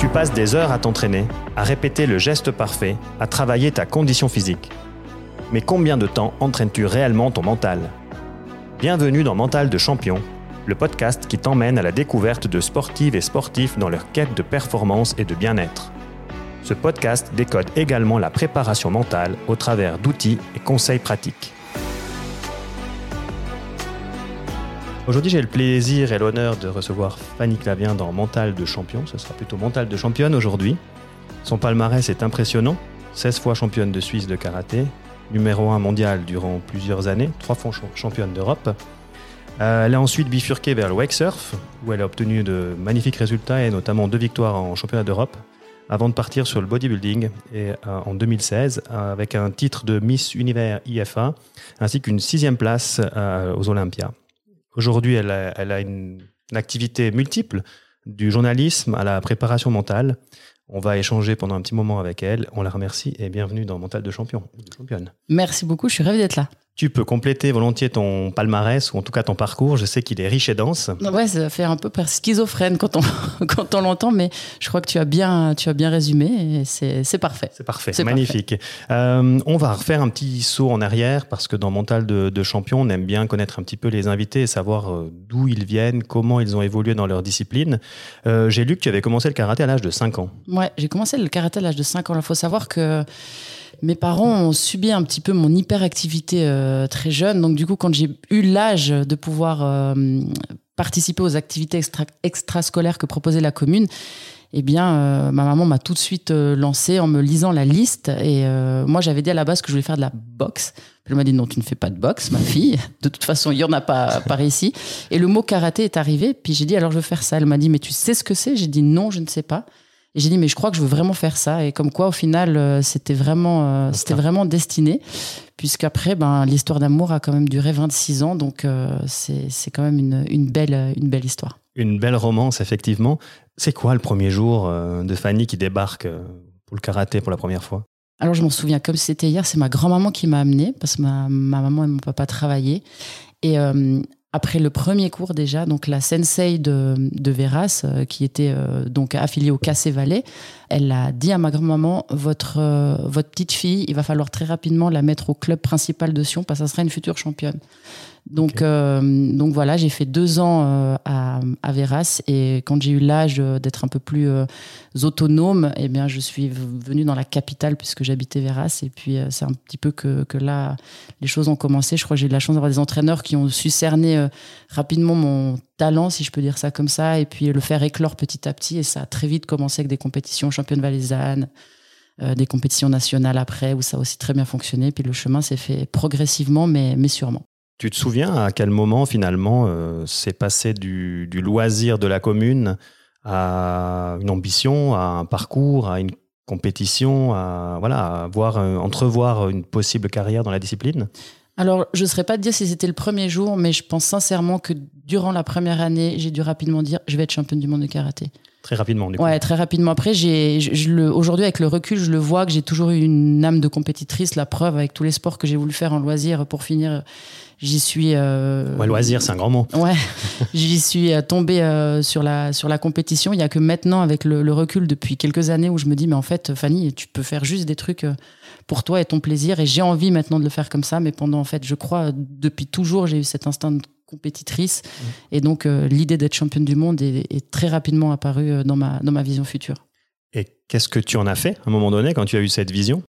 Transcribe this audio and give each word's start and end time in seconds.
Tu 0.00 0.08
passes 0.08 0.32
des 0.32 0.54
heures 0.54 0.72
à 0.72 0.78
t'entraîner, 0.78 1.26
à 1.56 1.62
répéter 1.62 2.06
le 2.06 2.16
geste 2.16 2.50
parfait, 2.50 2.96
à 3.20 3.26
travailler 3.26 3.70
ta 3.70 3.84
condition 3.84 4.30
physique. 4.30 4.70
Mais 5.52 5.60
combien 5.60 5.98
de 5.98 6.06
temps 6.06 6.32
entraînes-tu 6.40 6.86
réellement 6.86 7.30
ton 7.30 7.42
mental? 7.42 7.80
Bienvenue 8.78 9.24
dans 9.24 9.34
Mental 9.34 9.68
de 9.68 9.76
Champion, 9.76 10.22
le 10.64 10.74
podcast 10.74 11.26
qui 11.26 11.36
t'emmène 11.36 11.78
à 11.78 11.82
la 11.82 11.92
découverte 11.92 12.46
de 12.46 12.62
sportives 12.62 13.14
et 13.14 13.20
sportifs 13.20 13.78
dans 13.78 13.90
leur 13.90 14.10
quête 14.10 14.34
de 14.34 14.40
performance 14.40 15.14
et 15.18 15.26
de 15.26 15.34
bien-être. 15.34 15.92
Ce 16.62 16.72
podcast 16.72 17.32
décode 17.36 17.68
également 17.76 18.18
la 18.18 18.30
préparation 18.30 18.90
mentale 18.90 19.36
au 19.48 19.54
travers 19.54 19.98
d'outils 19.98 20.38
et 20.56 20.60
conseils 20.60 20.98
pratiques. 20.98 21.52
Aujourd'hui, 25.08 25.30
j'ai 25.30 25.40
le 25.40 25.48
plaisir 25.48 26.12
et 26.12 26.18
l'honneur 26.18 26.56
de 26.56 26.68
recevoir 26.68 27.18
Fanny 27.18 27.56
Clavien 27.56 27.94
dans 27.94 28.12
Mental 28.12 28.54
de 28.54 28.64
Champion. 28.64 29.06
Ce 29.06 29.18
sera 29.18 29.32
plutôt 29.34 29.56
Mental 29.56 29.88
de 29.88 29.96
Championne 29.96 30.34
aujourd'hui. 30.34 30.76
Son 31.42 31.56
palmarès 31.56 32.08
est 32.10 32.22
impressionnant. 32.22 32.76
16 33.14 33.40
fois 33.40 33.54
championne 33.54 33.90
de 33.90 33.98
Suisse 33.98 34.26
de 34.26 34.36
karaté, 34.36 34.84
numéro 35.32 35.70
1 35.70 35.78
mondial 35.78 36.24
durant 36.24 36.60
plusieurs 36.64 37.08
années, 37.08 37.30
3 37.40 37.56
fois 37.56 37.72
championne 37.94 38.32
d'Europe. 38.34 38.70
Euh, 39.60 39.86
elle 39.86 39.94
a 39.94 40.00
ensuite 40.00 40.28
bifurqué 40.28 40.74
vers 40.74 40.88
le 40.88 40.94
wake 40.94 41.12
surf, 41.12 41.54
où 41.84 41.92
elle 41.92 42.02
a 42.02 42.04
obtenu 42.04 42.44
de 42.44 42.76
magnifiques 42.78 43.16
résultats 43.16 43.64
et 43.64 43.70
notamment 43.70 44.06
deux 44.06 44.18
victoires 44.18 44.56
en 44.56 44.76
championnat 44.76 45.02
d'Europe, 45.02 45.36
avant 45.88 46.08
de 46.08 46.14
partir 46.14 46.46
sur 46.46 46.60
le 46.60 46.66
bodybuilding 46.66 47.30
et, 47.52 47.70
euh, 47.70 47.74
en 48.06 48.14
2016 48.14 48.82
avec 48.90 49.34
un 49.34 49.50
titre 49.50 49.84
de 49.84 49.98
Miss 49.98 50.34
Univers 50.34 50.80
IFA, 50.86 51.34
ainsi 51.80 52.00
qu'une 52.00 52.20
sixième 52.20 52.56
place 52.56 53.00
euh, 53.16 53.54
aux 53.56 53.68
Olympias. 53.68 54.12
Aujourd'hui, 54.76 55.14
elle 55.14 55.30
a, 55.30 55.80
une, 55.80 56.22
activité 56.52 57.10
multiple, 57.10 57.62
du 58.06 58.30
journalisme 58.30 58.94
à 58.94 59.04
la 59.04 59.20
préparation 59.20 59.70
mentale. 59.70 60.16
On 60.68 60.80
va 60.80 60.98
échanger 60.98 61.36
pendant 61.36 61.54
un 61.54 61.62
petit 61.62 61.74
moment 61.74 62.00
avec 62.00 62.22
elle. 62.22 62.48
On 62.52 62.62
la 62.62 62.70
remercie 62.70 63.14
et 63.18 63.28
bienvenue 63.28 63.64
dans 63.64 63.78
Mental 63.78 64.02
de 64.02 64.10
champion. 64.10 64.42
Merci 65.28 65.64
beaucoup, 65.64 65.88
je 65.88 65.94
suis 65.94 66.04
ravie 66.04 66.18
d'être 66.18 66.36
là. 66.36 66.48
Tu 66.80 66.88
peux 66.88 67.04
compléter 67.04 67.52
volontiers 67.52 67.90
ton 67.90 68.30
palmarès 68.30 68.94
ou 68.94 68.96
en 68.96 69.02
tout 69.02 69.12
cas 69.12 69.22
ton 69.22 69.34
parcours. 69.34 69.76
Je 69.76 69.84
sais 69.84 70.02
qu'il 70.02 70.18
est 70.18 70.28
riche 70.28 70.48
et 70.48 70.54
dense. 70.54 70.90
Ouais, 71.12 71.26
ça 71.26 71.50
fait 71.50 71.64
un 71.64 71.76
peu 71.76 71.90
schizophrène 72.06 72.78
quand 72.78 72.96
on, 72.96 73.02
quand 73.46 73.74
on 73.74 73.82
l'entend, 73.82 74.10
mais 74.10 74.30
je 74.60 74.68
crois 74.70 74.80
que 74.80 74.88
tu 74.88 74.96
as 74.96 75.04
bien, 75.04 75.54
tu 75.54 75.68
as 75.68 75.74
bien 75.74 75.90
résumé 75.90 76.62
et 76.62 76.64
c'est 76.64 77.18
parfait. 77.18 77.50
C'est 77.52 77.64
parfait, 77.64 77.92
c'est 77.92 78.02
magnifique. 78.02 78.54
Euh, 78.90 79.38
on 79.44 79.58
va 79.58 79.74
refaire 79.74 80.00
un 80.00 80.08
petit 80.08 80.40
saut 80.40 80.70
en 80.70 80.80
arrière 80.80 81.26
parce 81.26 81.48
que 81.48 81.56
dans 81.56 81.70
Mental 81.70 82.06
de, 82.06 82.30
de, 82.30 82.42
Champion, 82.42 82.80
on 82.80 82.88
aime 82.88 83.04
bien 83.04 83.26
connaître 83.26 83.58
un 83.58 83.62
petit 83.62 83.76
peu 83.76 83.88
les 83.88 84.08
invités 84.08 84.40
et 84.40 84.46
savoir 84.46 84.90
euh, 84.90 85.12
d'où 85.28 85.48
ils 85.48 85.66
viennent, 85.66 86.02
comment 86.02 86.40
ils 86.40 86.56
ont 86.56 86.62
évolué 86.62 86.94
dans 86.94 87.06
leur 87.06 87.22
discipline. 87.22 87.78
Euh, 88.26 88.48
j'ai 88.48 88.64
lu 88.64 88.76
que 88.76 88.80
tu 88.80 88.88
avais 88.88 89.02
commencé 89.02 89.28
le 89.28 89.34
karaté 89.34 89.64
à 89.64 89.66
l'âge 89.66 89.82
de 89.82 89.90
5 89.90 90.18
ans. 90.18 90.30
Ouais, 90.48 90.70
j'ai 90.78 90.88
commencé 90.88 91.18
le 91.18 91.28
karaté 91.28 91.58
à 91.58 91.62
l'âge 91.62 91.76
de 91.76 91.82
5 91.82 92.08
ans. 92.08 92.16
Il 92.16 92.22
faut 92.22 92.34
savoir 92.34 92.68
que 92.68 93.04
mes 93.82 93.94
parents 93.94 94.42
ont 94.42 94.52
subi 94.52 94.92
un 94.92 95.02
petit 95.02 95.20
peu 95.20 95.32
mon 95.32 95.54
hyperactivité 95.54 96.46
euh, 96.46 96.86
très 96.86 97.10
jeune. 97.10 97.40
Donc, 97.40 97.56
du 97.56 97.66
coup, 97.66 97.76
quand 97.76 97.92
j'ai 97.94 98.10
eu 98.30 98.42
l'âge 98.42 98.88
de 98.88 99.14
pouvoir 99.14 99.62
euh, 99.62 100.20
participer 100.76 101.22
aux 101.22 101.36
activités 101.36 101.78
extra 101.78 102.04
extrascolaires 102.22 102.98
que 102.98 103.06
proposait 103.06 103.40
la 103.40 103.52
commune, 103.52 103.86
eh 104.52 104.62
bien, 104.62 104.94
euh, 104.94 105.30
ma 105.30 105.44
maman 105.44 105.64
m'a 105.64 105.78
tout 105.78 105.94
de 105.94 105.98
suite 105.98 106.30
lancé 106.30 106.98
en 106.98 107.06
me 107.06 107.20
lisant 107.20 107.52
la 107.52 107.64
liste. 107.64 108.08
Et 108.08 108.44
moi, 108.86 109.00
j'avais 109.00 109.22
dit 109.22 109.30
à 109.30 109.34
la 109.34 109.44
base 109.44 109.62
que 109.62 109.68
je 109.68 109.72
voulais 109.72 109.82
faire 109.82 109.96
de 109.96 110.00
la 110.00 110.12
boxe. 110.14 110.74
Elle 111.06 111.14
m'a 111.16 111.24
dit 111.24 111.32
non, 111.32 111.46
tu 111.46 111.58
ne 111.58 111.64
fais 111.64 111.74
pas 111.74 111.90
de 111.90 111.98
boxe, 111.98 112.30
ma 112.30 112.38
fille. 112.38 112.78
De 113.02 113.08
toute 113.08 113.24
façon, 113.24 113.50
il 113.50 113.58
y 113.58 113.64
en 113.64 113.72
a 113.72 113.80
pas 113.80 114.20
par 114.20 114.40
ici. 114.40 114.72
Et 115.10 115.18
le 115.18 115.26
mot 115.26 115.42
karaté 115.42 115.84
est 115.84 115.96
arrivé. 115.96 116.34
Puis 116.34 116.52
j'ai 116.52 116.66
dit 116.66 116.76
alors 116.76 116.90
je 116.90 116.96
veux 116.96 117.02
faire 117.02 117.22
ça. 117.22 117.36
Elle 117.36 117.46
m'a 117.46 117.58
dit 117.58 117.68
mais 117.68 117.78
tu 117.78 117.92
sais 117.92 118.14
ce 118.14 118.22
que 118.22 118.34
c'est? 118.34 118.56
J'ai 118.56 118.66
dit 118.66 118.82
non, 118.82 119.10
je 119.10 119.20
ne 119.20 119.26
sais 119.26 119.42
pas. 119.42 119.66
Et 120.14 120.20
j'ai 120.20 120.28
dit, 120.28 120.38
mais 120.38 120.48
je 120.48 120.56
crois 120.56 120.70
que 120.70 120.76
je 120.76 120.82
veux 120.82 120.88
vraiment 120.88 121.12
faire 121.12 121.36
ça. 121.36 121.64
Et 121.64 121.72
comme 121.72 121.92
quoi, 121.92 122.08
au 122.08 122.12
final, 122.12 122.56
euh, 122.56 122.82
c'était 122.82 123.14
vraiment, 123.14 123.62
euh, 123.64 123.92
c'était 123.92 124.14
vraiment 124.14 124.44
destiné. 124.44 125.00
Puisqu'après, 125.56 126.16
ben, 126.16 126.44
l'histoire 126.46 126.80
d'amour 126.80 127.12
a 127.12 127.20
quand 127.20 127.32
même 127.32 127.48
duré 127.48 127.70
26 127.70 128.22
ans. 128.24 128.34
Donc, 128.34 128.64
euh, 128.64 128.98
c'est 129.06 129.70
quand 129.70 129.82
même 129.82 129.98
une, 129.98 130.24
une, 130.28 130.50
belle, 130.50 130.94
une 130.96 131.08
belle 131.08 131.24
histoire. 131.24 131.60
Une 131.76 132.00
belle 132.00 132.16
romance, 132.16 132.60
effectivement. 132.60 133.18
C'est 133.56 133.72
quoi 133.72 133.94
le 133.94 134.00
premier 134.00 134.30
jour 134.30 134.68
de 134.68 135.14
Fanny 135.14 135.46
qui 135.46 135.56
débarque 135.56 136.08
pour 136.66 136.76
le 136.76 136.80
karaté 136.80 137.20
pour 137.20 137.30
la 137.30 137.36
première 137.36 137.62
fois? 137.62 137.84
Alors 138.18 138.34
je 138.34 138.42
m'en 138.42 138.50
souviens 138.50 138.80
comme 138.80 138.96
c'était 138.96 139.28
hier, 139.28 139.46
c'est 139.46 139.56
ma 139.56 139.70
grand-maman 139.70 140.10
qui 140.10 140.26
m'a 140.26 140.40
amenée 140.40 140.74
parce 140.78 140.96
que 140.96 141.02
ma, 141.02 141.26
ma, 141.30 141.62
maman 141.62 141.84
et 141.84 141.86
mon 141.86 141.98
papa 141.98 142.26
travaillaient. 142.26 142.82
Et 143.42 143.56
après 144.32 144.60
le 144.60 144.70
premier 144.70 145.10
cours 145.10 145.34
déjà, 145.34 145.66
donc 145.66 145.88
la 145.88 146.00
sensei 146.00 146.58
de, 146.58 146.94
de 146.96 147.30
Veras, 147.32 147.82
euh, 147.84 148.04
qui 148.04 148.24
était 148.24 148.52
euh, 148.54 148.84
donc 148.84 149.16
affiliée 149.16 149.50
au 149.50 149.58
Cassé 149.58 149.90
Valais, 149.90 150.22
elle 150.68 150.90
a 150.92 151.10
dit 151.10 151.32
à 151.32 151.38
ma 151.38 151.50
grand-maman 151.50 152.06
votre 152.10 152.58
euh, 152.58 152.96
votre 153.04 153.30
petite 153.30 153.52
fille, 153.52 153.84
il 153.88 153.94
va 153.94 154.04
falloir 154.04 154.30
très 154.30 154.44
rapidement 154.44 154.88
la 154.88 155.02
mettre 155.02 155.30
au 155.30 155.34
club 155.34 155.58
principal 155.58 156.12
de 156.12 156.22
Sion 156.22 156.44
parce 156.44 156.60
que 156.60 156.66
ça 156.66 156.72
sera 156.72 156.82
une 156.82 156.90
future 156.90 157.18
championne. 157.18 157.58
Donc, 158.30 158.62
euh, 158.62 159.00
donc 159.32 159.52
voilà, 159.52 159.76
j'ai 159.76 159.88
fait 159.88 160.04
deux 160.04 160.38
ans 160.38 160.62
euh, 160.64 160.96
à, 161.04 161.40
à 161.64 161.72
Veras 161.72 162.22
et 162.28 162.58
quand 162.58 162.80
j'ai 162.80 162.92
eu 162.92 163.00
l'âge 163.00 163.38
d'être 163.38 163.84
un 163.84 163.88
peu 163.88 163.98
plus 163.98 164.28
euh, 164.28 164.46
autonome, 165.02 165.72
eh 165.76 165.88
bien, 165.88 166.06
je 166.06 166.20
suis 166.20 166.48
venue 166.48 167.04
dans 167.04 167.16
la 167.16 167.24
capitale 167.24 167.76
puisque 167.76 168.04
j'habitais 168.04 168.40
Veras 168.40 168.80
et 168.84 168.90
puis 168.90 169.18
c'est 169.30 169.44
un 169.44 169.52
petit 169.52 169.76
peu 169.76 169.90
que, 169.90 170.22
que, 170.24 170.38
là, 170.38 170.76
les 171.20 171.26
choses 171.26 171.48
ont 171.48 171.56
commencé. 171.56 171.96
Je 171.96 172.04
crois 172.04 172.16
que 172.16 172.20
j'ai 172.20 172.28
eu 172.28 172.30
la 172.30 172.38
chance 172.38 172.54
d'avoir 172.54 172.70
des 172.70 172.78
entraîneurs 172.78 173.24
qui 173.24 173.34
ont 173.34 173.48
su 173.48 173.68
cerner 173.68 174.28
rapidement 174.68 175.16
mon 175.16 175.58
talent, 175.76 176.08
si 176.08 176.22
je 176.22 176.30
peux 176.30 176.40
dire 176.40 176.56
ça 176.56 176.70
comme 176.70 176.88
ça, 176.88 177.18
et 177.18 177.26
puis 177.26 177.46
le 177.46 177.60
faire 177.60 177.82
éclore 177.82 178.14
petit 178.14 178.48
à 178.48 178.54
petit 178.54 178.78
et 178.78 178.84
ça 178.84 179.02
a 179.02 179.06
très 179.06 179.26
vite 179.26 179.46
commencé 179.46 179.80
avec 179.80 179.88
des 179.88 179.98
compétitions 179.98 180.52
championnes 180.52 180.82
valaisannes. 180.82 181.48
des 182.36 182.46
compétitions 182.46 182.90
nationales 182.90 183.38
après 183.38 183.72
où 183.72 183.82
ça 183.82 183.96
a 183.96 184.00
aussi 184.00 184.18
très 184.18 184.34
bien 184.34 184.44
fonctionné. 184.44 184.92
Puis 184.92 185.02
le 185.02 185.12
chemin 185.12 185.40
s'est 185.40 185.56
fait 185.56 185.86
progressivement, 185.86 186.68
mais, 186.68 186.94
mais 186.96 187.08
sûrement. 187.08 187.49
Tu 187.80 187.88
te 187.88 187.96
souviens 187.96 188.34
à 188.34 188.52
quel 188.52 188.68
moment 188.68 189.06
finalement 189.06 189.64
euh, 189.66 190.04
c'est 190.04 190.34
passé 190.34 190.74
du, 190.74 191.26
loisir 191.32 191.98
de 191.98 192.06
la 192.06 192.20
commune 192.20 192.76
à 193.24 194.18
une 194.20 194.28
ambition, 194.28 194.94
à 194.94 195.00
un 195.00 195.24
parcours, 195.24 195.88
à 195.88 195.98
une 195.98 196.10
compétition, 196.44 197.32
à 197.32 197.78
voilà, 197.80 198.28
voir, 198.30 198.58
entrevoir 198.58 199.48
une 199.48 199.64
possible 199.64 200.10
carrière 200.10 200.44
dans 200.44 200.50
la 200.50 200.58
discipline? 200.58 201.08
Alors, 201.56 201.86
je 201.94 202.02
ne 202.02 202.06
saurais 202.06 202.24
pas 202.24 202.36
te 202.36 202.42
dire 202.42 202.52
si 202.52 202.66
c'était 202.66 202.86
le 202.86 202.92
premier 202.92 203.30
jour, 203.30 203.56
mais 203.56 203.72
je 203.72 203.82
pense 203.82 204.04
sincèrement 204.04 204.58
que 204.58 204.74
durant 205.06 205.32
la 205.32 205.42
première 205.42 205.80
année, 205.80 206.16
j'ai 206.18 206.30
dû 206.30 206.42
rapidement 206.42 206.82
dire 206.82 206.98
je 207.08 207.16
vais 207.16 207.22
être 207.22 207.32
championne 207.32 207.60
du 207.60 207.66
monde 207.66 207.80
de 207.80 207.86
karaté. 207.86 208.30
Très 208.62 208.76
rapidement, 208.76 209.10
du 209.10 209.16
coup. 209.16 209.24
Ouais, 209.24 209.38
très 209.38 209.54
rapidement. 209.54 209.90
Après, 209.90 210.12
j'ai, 210.12 210.58
aujourd'hui, 211.12 211.44
avec 211.44 211.60
le 211.60 211.66
recul, 211.66 211.98
je 211.98 212.10
le 212.10 212.18
vois 212.18 212.44
que 212.44 212.52
j'ai 212.52 212.60
toujours 212.60 212.90
eu 212.90 213.00
une 213.00 213.42
âme 213.44 213.60
de 213.60 213.68
compétitrice. 213.68 214.34
La 214.34 214.44
preuve, 214.44 214.76
avec 214.76 214.92
tous 214.92 215.02
les 215.02 215.12
sports 215.12 215.38
que 215.38 215.46
j'ai 215.46 215.56
voulu 215.56 215.72
faire 215.72 215.94
en 215.94 215.98
loisir 215.98 216.44
pour 216.44 216.62
finir, 216.62 217.02
j'y 217.58 217.80
suis. 217.80 218.14
Euh, 218.14 218.76
ouais, 218.76 218.86
loisir, 218.86 219.22
c'est 219.22 219.32
un 219.32 219.36
grand 219.36 219.48
mot. 219.48 219.66
Ouais, 219.72 219.94
j'y 220.54 220.78
suis 220.78 221.12
euh, 221.14 221.22
tombée 221.22 221.62
euh, 221.62 222.02
sur 222.02 222.22
la 222.22 222.52
sur 222.52 222.68
la 222.68 222.76
compétition. 222.76 223.32
Il 223.32 223.38
y 223.38 223.42
a 223.42 223.48
que 223.48 223.58
maintenant, 223.58 224.02
avec 224.02 224.24
le, 224.24 224.42
le, 224.42 224.52
recul 224.52 224.86
depuis 224.86 225.16
quelques 225.16 225.48
années, 225.48 225.70
où 225.70 225.78
je 225.78 225.86
me 225.86 225.94
dis, 225.94 226.06
mais 226.06 226.14
en 226.14 226.22
fait, 226.22 226.54
Fanny, 226.54 226.92
tu 226.92 227.08
peux 227.08 227.22
faire 227.22 227.46
juste 227.46 227.64
des 227.64 227.76
trucs 227.76 228.04
pour 228.66 228.84
toi 228.84 229.00
et 229.00 229.06
ton 229.06 229.20
plaisir. 229.20 229.58
Et 229.58 229.66
j'ai 229.66 229.82
envie 229.82 230.10
maintenant 230.10 230.38
de 230.38 230.44
le 230.44 230.50
faire 230.50 230.68
comme 230.68 230.84
ça. 230.84 231.00
Mais 231.00 231.12
pendant, 231.12 231.40
en 231.40 231.44
fait, 231.44 231.64
je 231.64 231.74
crois, 231.74 232.12
depuis 232.14 232.66
toujours, 232.66 233.06
j'ai 233.06 233.20
eu 233.20 233.24
cet 233.24 233.46
instinct 233.46 233.72
de 233.72 233.80
compétitrice. 234.10 234.82
Mmh. 234.82 235.06
Et 235.32 235.40
donc, 235.40 235.64
l'idée 235.64 236.16
d'être 236.16 236.34
championne 236.34 236.64
du 236.64 236.76
monde 236.76 237.00
est, 237.00 237.24
est, 237.30 237.50
très 237.50 237.68
rapidement 237.68 238.12
apparue 238.12 238.64
dans 238.64 238.76
ma 238.76 238.98
dans 239.02 239.12
ma 239.12 239.22
vision 239.22 239.44
future. 239.44 239.86
Et 240.32 240.46
qu'est-ce 240.68 240.88
que 240.88 241.00
tu 241.00 241.16
en 241.16 241.26
as 241.26 241.34
fait 241.34 241.56
à 241.64 241.68
un 241.68 241.70
moment 241.70 241.90
donné 241.90 242.14
quand 242.14 242.24
tu 242.24 242.36
as 242.36 242.40
eu 242.40 242.48
cette 242.48 242.70
vision? 242.70 243.02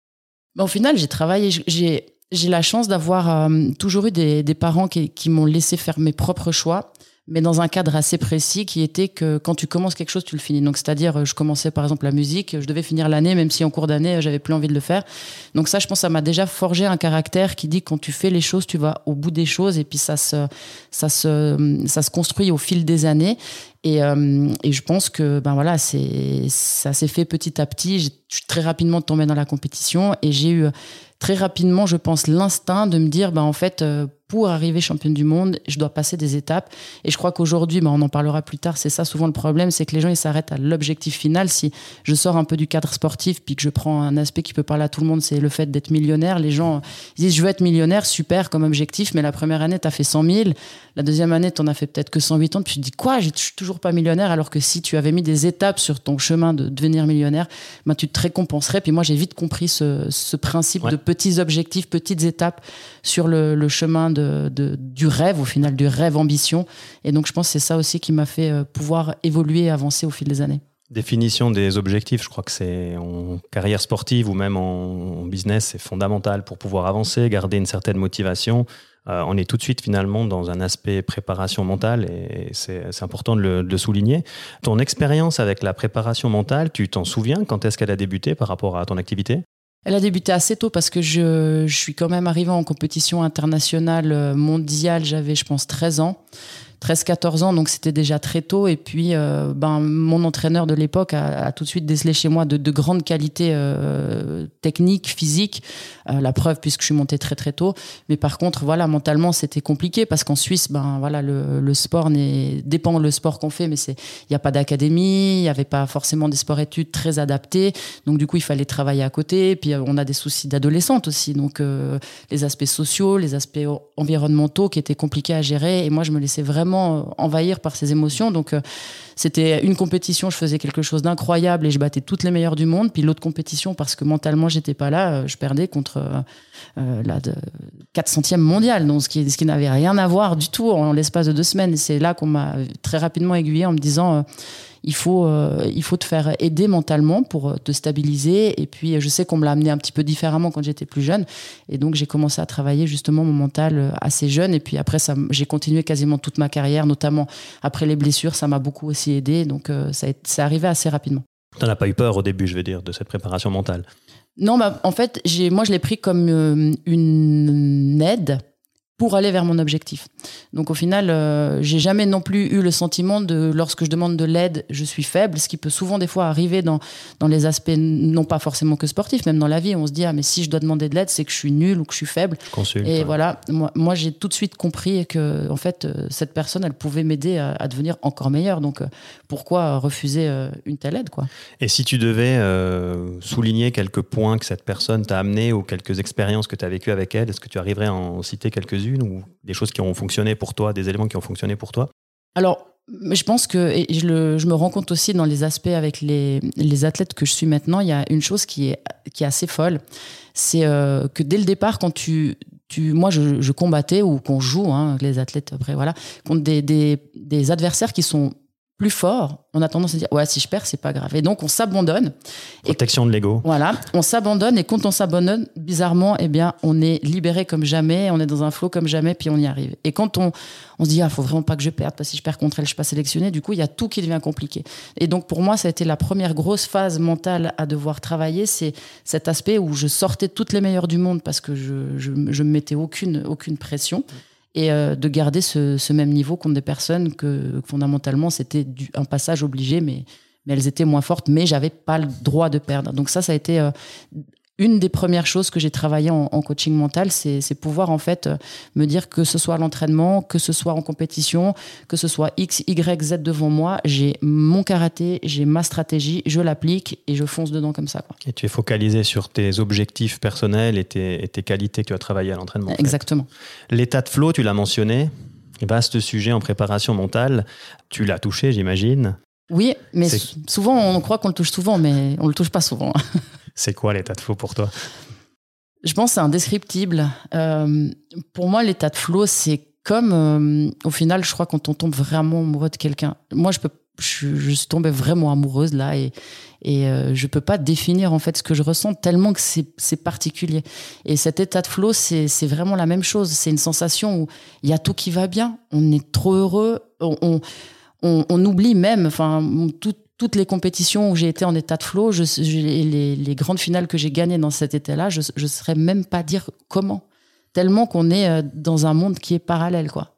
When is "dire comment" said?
316.25-317.05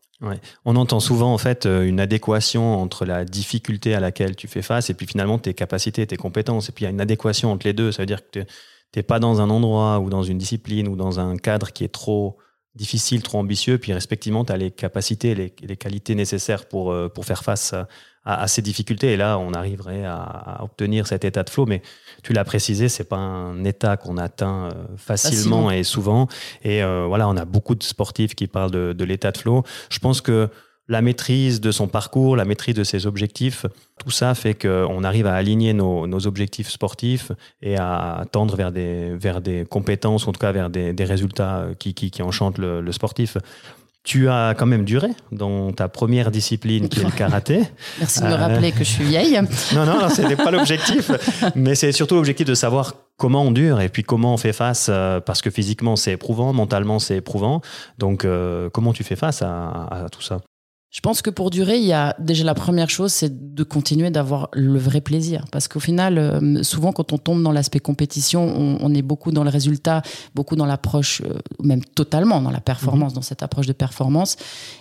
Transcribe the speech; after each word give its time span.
On 0.66 0.76
entend 0.76 1.00
souvent 1.00 1.32
en 1.32 1.38
fait 1.38 1.64
euh, 1.64 1.84
une 1.84 1.98
adéquation 1.98 2.78
entre 2.78 3.06
la 3.06 3.24
difficulté 3.24 3.94
à 3.94 4.00
laquelle 4.00 4.36
tu 4.36 4.48
fais 4.48 4.60
face 4.60 4.90
et 4.90 4.94
puis 4.94 5.06
finalement 5.06 5.38
tes 5.38 5.54
capacités, 5.54 6.06
tes 6.06 6.16
compétences. 6.16 6.68
Et 6.68 6.72
puis 6.72 6.84
il 6.84 6.86
y 6.86 6.88
a 6.88 6.90
une 6.90 7.00
adéquation 7.00 7.50
entre 7.52 7.66
les 7.66 7.72
deux. 7.72 7.90
Ça 7.90 8.02
veut 8.02 8.06
dire 8.06 8.20
que 8.30 8.40
tu 8.40 8.46
n'es 8.96 9.02
pas 9.02 9.18
dans 9.18 9.40
un 9.40 9.48
endroit 9.48 9.98
ou 9.98 10.10
dans 10.10 10.22
une 10.22 10.36
discipline 10.36 10.88
ou 10.88 10.96
dans 10.96 11.20
un 11.20 11.36
cadre 11.36 11.72
qui 11.72 11.84
est 11.84 11.88
trop 11.88 12.36
difficile, 12.80 13.22
trop 13.22 13.38
ambitieux, 13.38 13.76
puis 13.76 13.92
respectivement, 13.92 14.42
tu 14.42 14.52
as 14.52 14.56
les 14.56 14.70
capacités, 14.70 15.34
les, 15.34 15.52
les, 15.60 15.76
qualités 15.76 16.14
nécessaires 16.14 16.64
pour, 16.64 16.92
euh, 16.92 17.10
pour 17.10 17.26
faire 17.26 17.44
face 17.44 17.74
à, 18.24 18.48
ces 18.48 18.62
difficultés. 18.62 19.12
Et 19.12 19.16
là, 19.18 19.38
on 19.38 19.52
arriverait 19.52 20.04
à, 20.06 20.60
obtenir 20.62 21.06
cet 21.06 21.26
état 21.26 21.42
de 21.42 21.50
flow. 21.50 21.66
Mais 21.66 21.82
tu 22.22 22.32
l'as 22.32 22.44
précisé, 22.44 22.88
c'est 22.88 23.04
pas 23.04 23.18
un 23.18 23.64
état 23.64 23.98
qu'on 23.98 24.16
atteint 24.16 24.70
euh, 24.70 24.70
facilement, 24.96 25.70
et 25.70 25.82
souvent. 25.82 26.26
Et 26.62 26.82
euh, 26.82 27.04
voilà, 27.06 27.28
on 27.28 27.36
a 27.36 27.44
beaucoup 27.44 27.74
de 27.74 27.82
sportifs 27.82 28.34
qui 28.34 28.46
parlent 28.46 28.70
de, 28.70 28.94
de 28.94 29.04
l'état 29.04 29.30
de 29.30 29.36
flow. 29.36 29.62
Je 29.90 29.98
pense 29.98 30.22
que 30.22 30.48
la 30.90 31.02
maîtrise 31.02 31.60
de 31.60 31.70
son 31.70 31.86
parcours, 31.86 32.36
la 32.36 32.44
maîtrise 32.44 32.74
de 32.74 32.82
ses 32.82 33.06
objectifs, 33.06 33.64
tout 33.98 34.10
ça 34.10 34.34
fait 34.34 34.54
qu'on 34.54 35.04
arrive 35.04 35.26
à 35.28 35.34
aligner 35.34 35.72
nos, 35.72 36.26
objectifs 36.26 36.68
sportifs 36.68 37.30
et 37.62 37.76
à 37.76 38.24
tendre 38.32 38.56
vers 38.56 38.72
des, 38.72 39.14
vers 39.14 39.40
des 39.40 39.64
compétences, 39.64 40.26
en 40.26 40.32
tout 40.32 40.40
cas 40.40 40.50
vers 40.50 40.68
des, 40.68 41.04
résultats 41.04 41.68
qui, 41.78 41.94
qui, 41.94 42.22
enchantent 42.22 42.58
le, 42.58 42.92
sportif. 42.92 43.38
Tu 44.02 44.28
as 44.28 44.54
quand 44.58 44.66
même 44.66 44.84
duré 44.84 45.08
dans 45.30 45.72
ta 45.72 45.88
première 45.88 46.30
discipline 46.32 46.88
qui 46.88 47.00
est 47.00 47.04
le 47.04 47.10
karaté. 47.10 47.60
Merci 48.00 48.22
de 48.22 48.26
me 48.26 48.34
rappeler 48.34 48.72
que 48.72 48.78
je 48.78 48.90
suis 48.90 49.04
vieille. 49.04 49.38
non, 49.74 49.84
non, 49.84 50.08
ce 50.08 50.22
n'était 50.22 50.42
pas 50.42 50.50
l'objectif. 50.50 51.12
Mais 51.54 51.76
c'est 51.76 51.92
surtout 51.92 52.16
l'objectif 52.16 52.46
de 52.46 52.54
savoir 52.54 52.94
comment 53.16 53.42
on 53.42 53.52
dure 53.52 53.80
et 53.80 53.90
puis 53.90 54.02
comment 54.02 54.34
on 54.34 54.38
fait 54.38 54.54
face, 54.54 54.88
euh, 54.90 55.20
parce 55.20 55.42
que 55.42 55.50
physiquement 55.50 55.94
c'est 55.94 56.12
éprouvant, 56.12 56.52
mentalement 56.52 56.98
c'est 56.98 57.18
éprouvant. 57.18 57.60
Donc 57.98 58.24
euh, 58.24 58.70
comment 58.70 58.94
tu 58.94 59.04
fais 59.04 59.16
face 59.16 59.42
à 59.42 60.06
tout 60.10 60.22
ça? 60.22 60.40
Je 60.90 61.00
pense 61.00 61.22
que 61.22 61.30
pour 61.30 61.50
durer, 61.50 61.78
il 61.78 61.84
y 61.84 61.92
a 61.92 62.16
déjà 62.18 62.42
la 62.42 62.54
première 62.54 62.90
chose, 62.90 63.12
c'est 63.12 63.54
de 63.54 63.62
continuer 63.62 64.10
d'avoir 64.10 64.48
le 64.52 64.76
vrai 64.76 65.00
plaisir. 65.00 65.44
Parce 65.52 65.68
qu'au 65.68 65.78
final, 65.78 66.18
euh, 66.18 66.64
souvent 66.64 66.92
quand 66.92 67.12
on 67.12 67.18
tombe 67.18 67.44
dans 67.44 67.52
l'aspect 67.52 67.78
compétition, 67.78 68.42
on, 68.80 68.92
est 68.92 69.02
beaucoup 69.02 69.30
dans 69.30 69.44
le 69.44 69.50
résultat, 69.50 70.02
beaucoup 70.34 70.56
dans 70.56 70.66
l'approche, 70.66 71.22
euh, 71.24 71.38
même 71.62 71.84
totalement 71.84 72.40
dans 72.40 72.50
la 72.50 72.60
performance, 72.60 73.12
mhm. 73.12 73.16
dans 73.16 73.22
cette 73.22 73.44
approche 73.44 73.68
de 73.68 73.72
performance. 73.72 74.36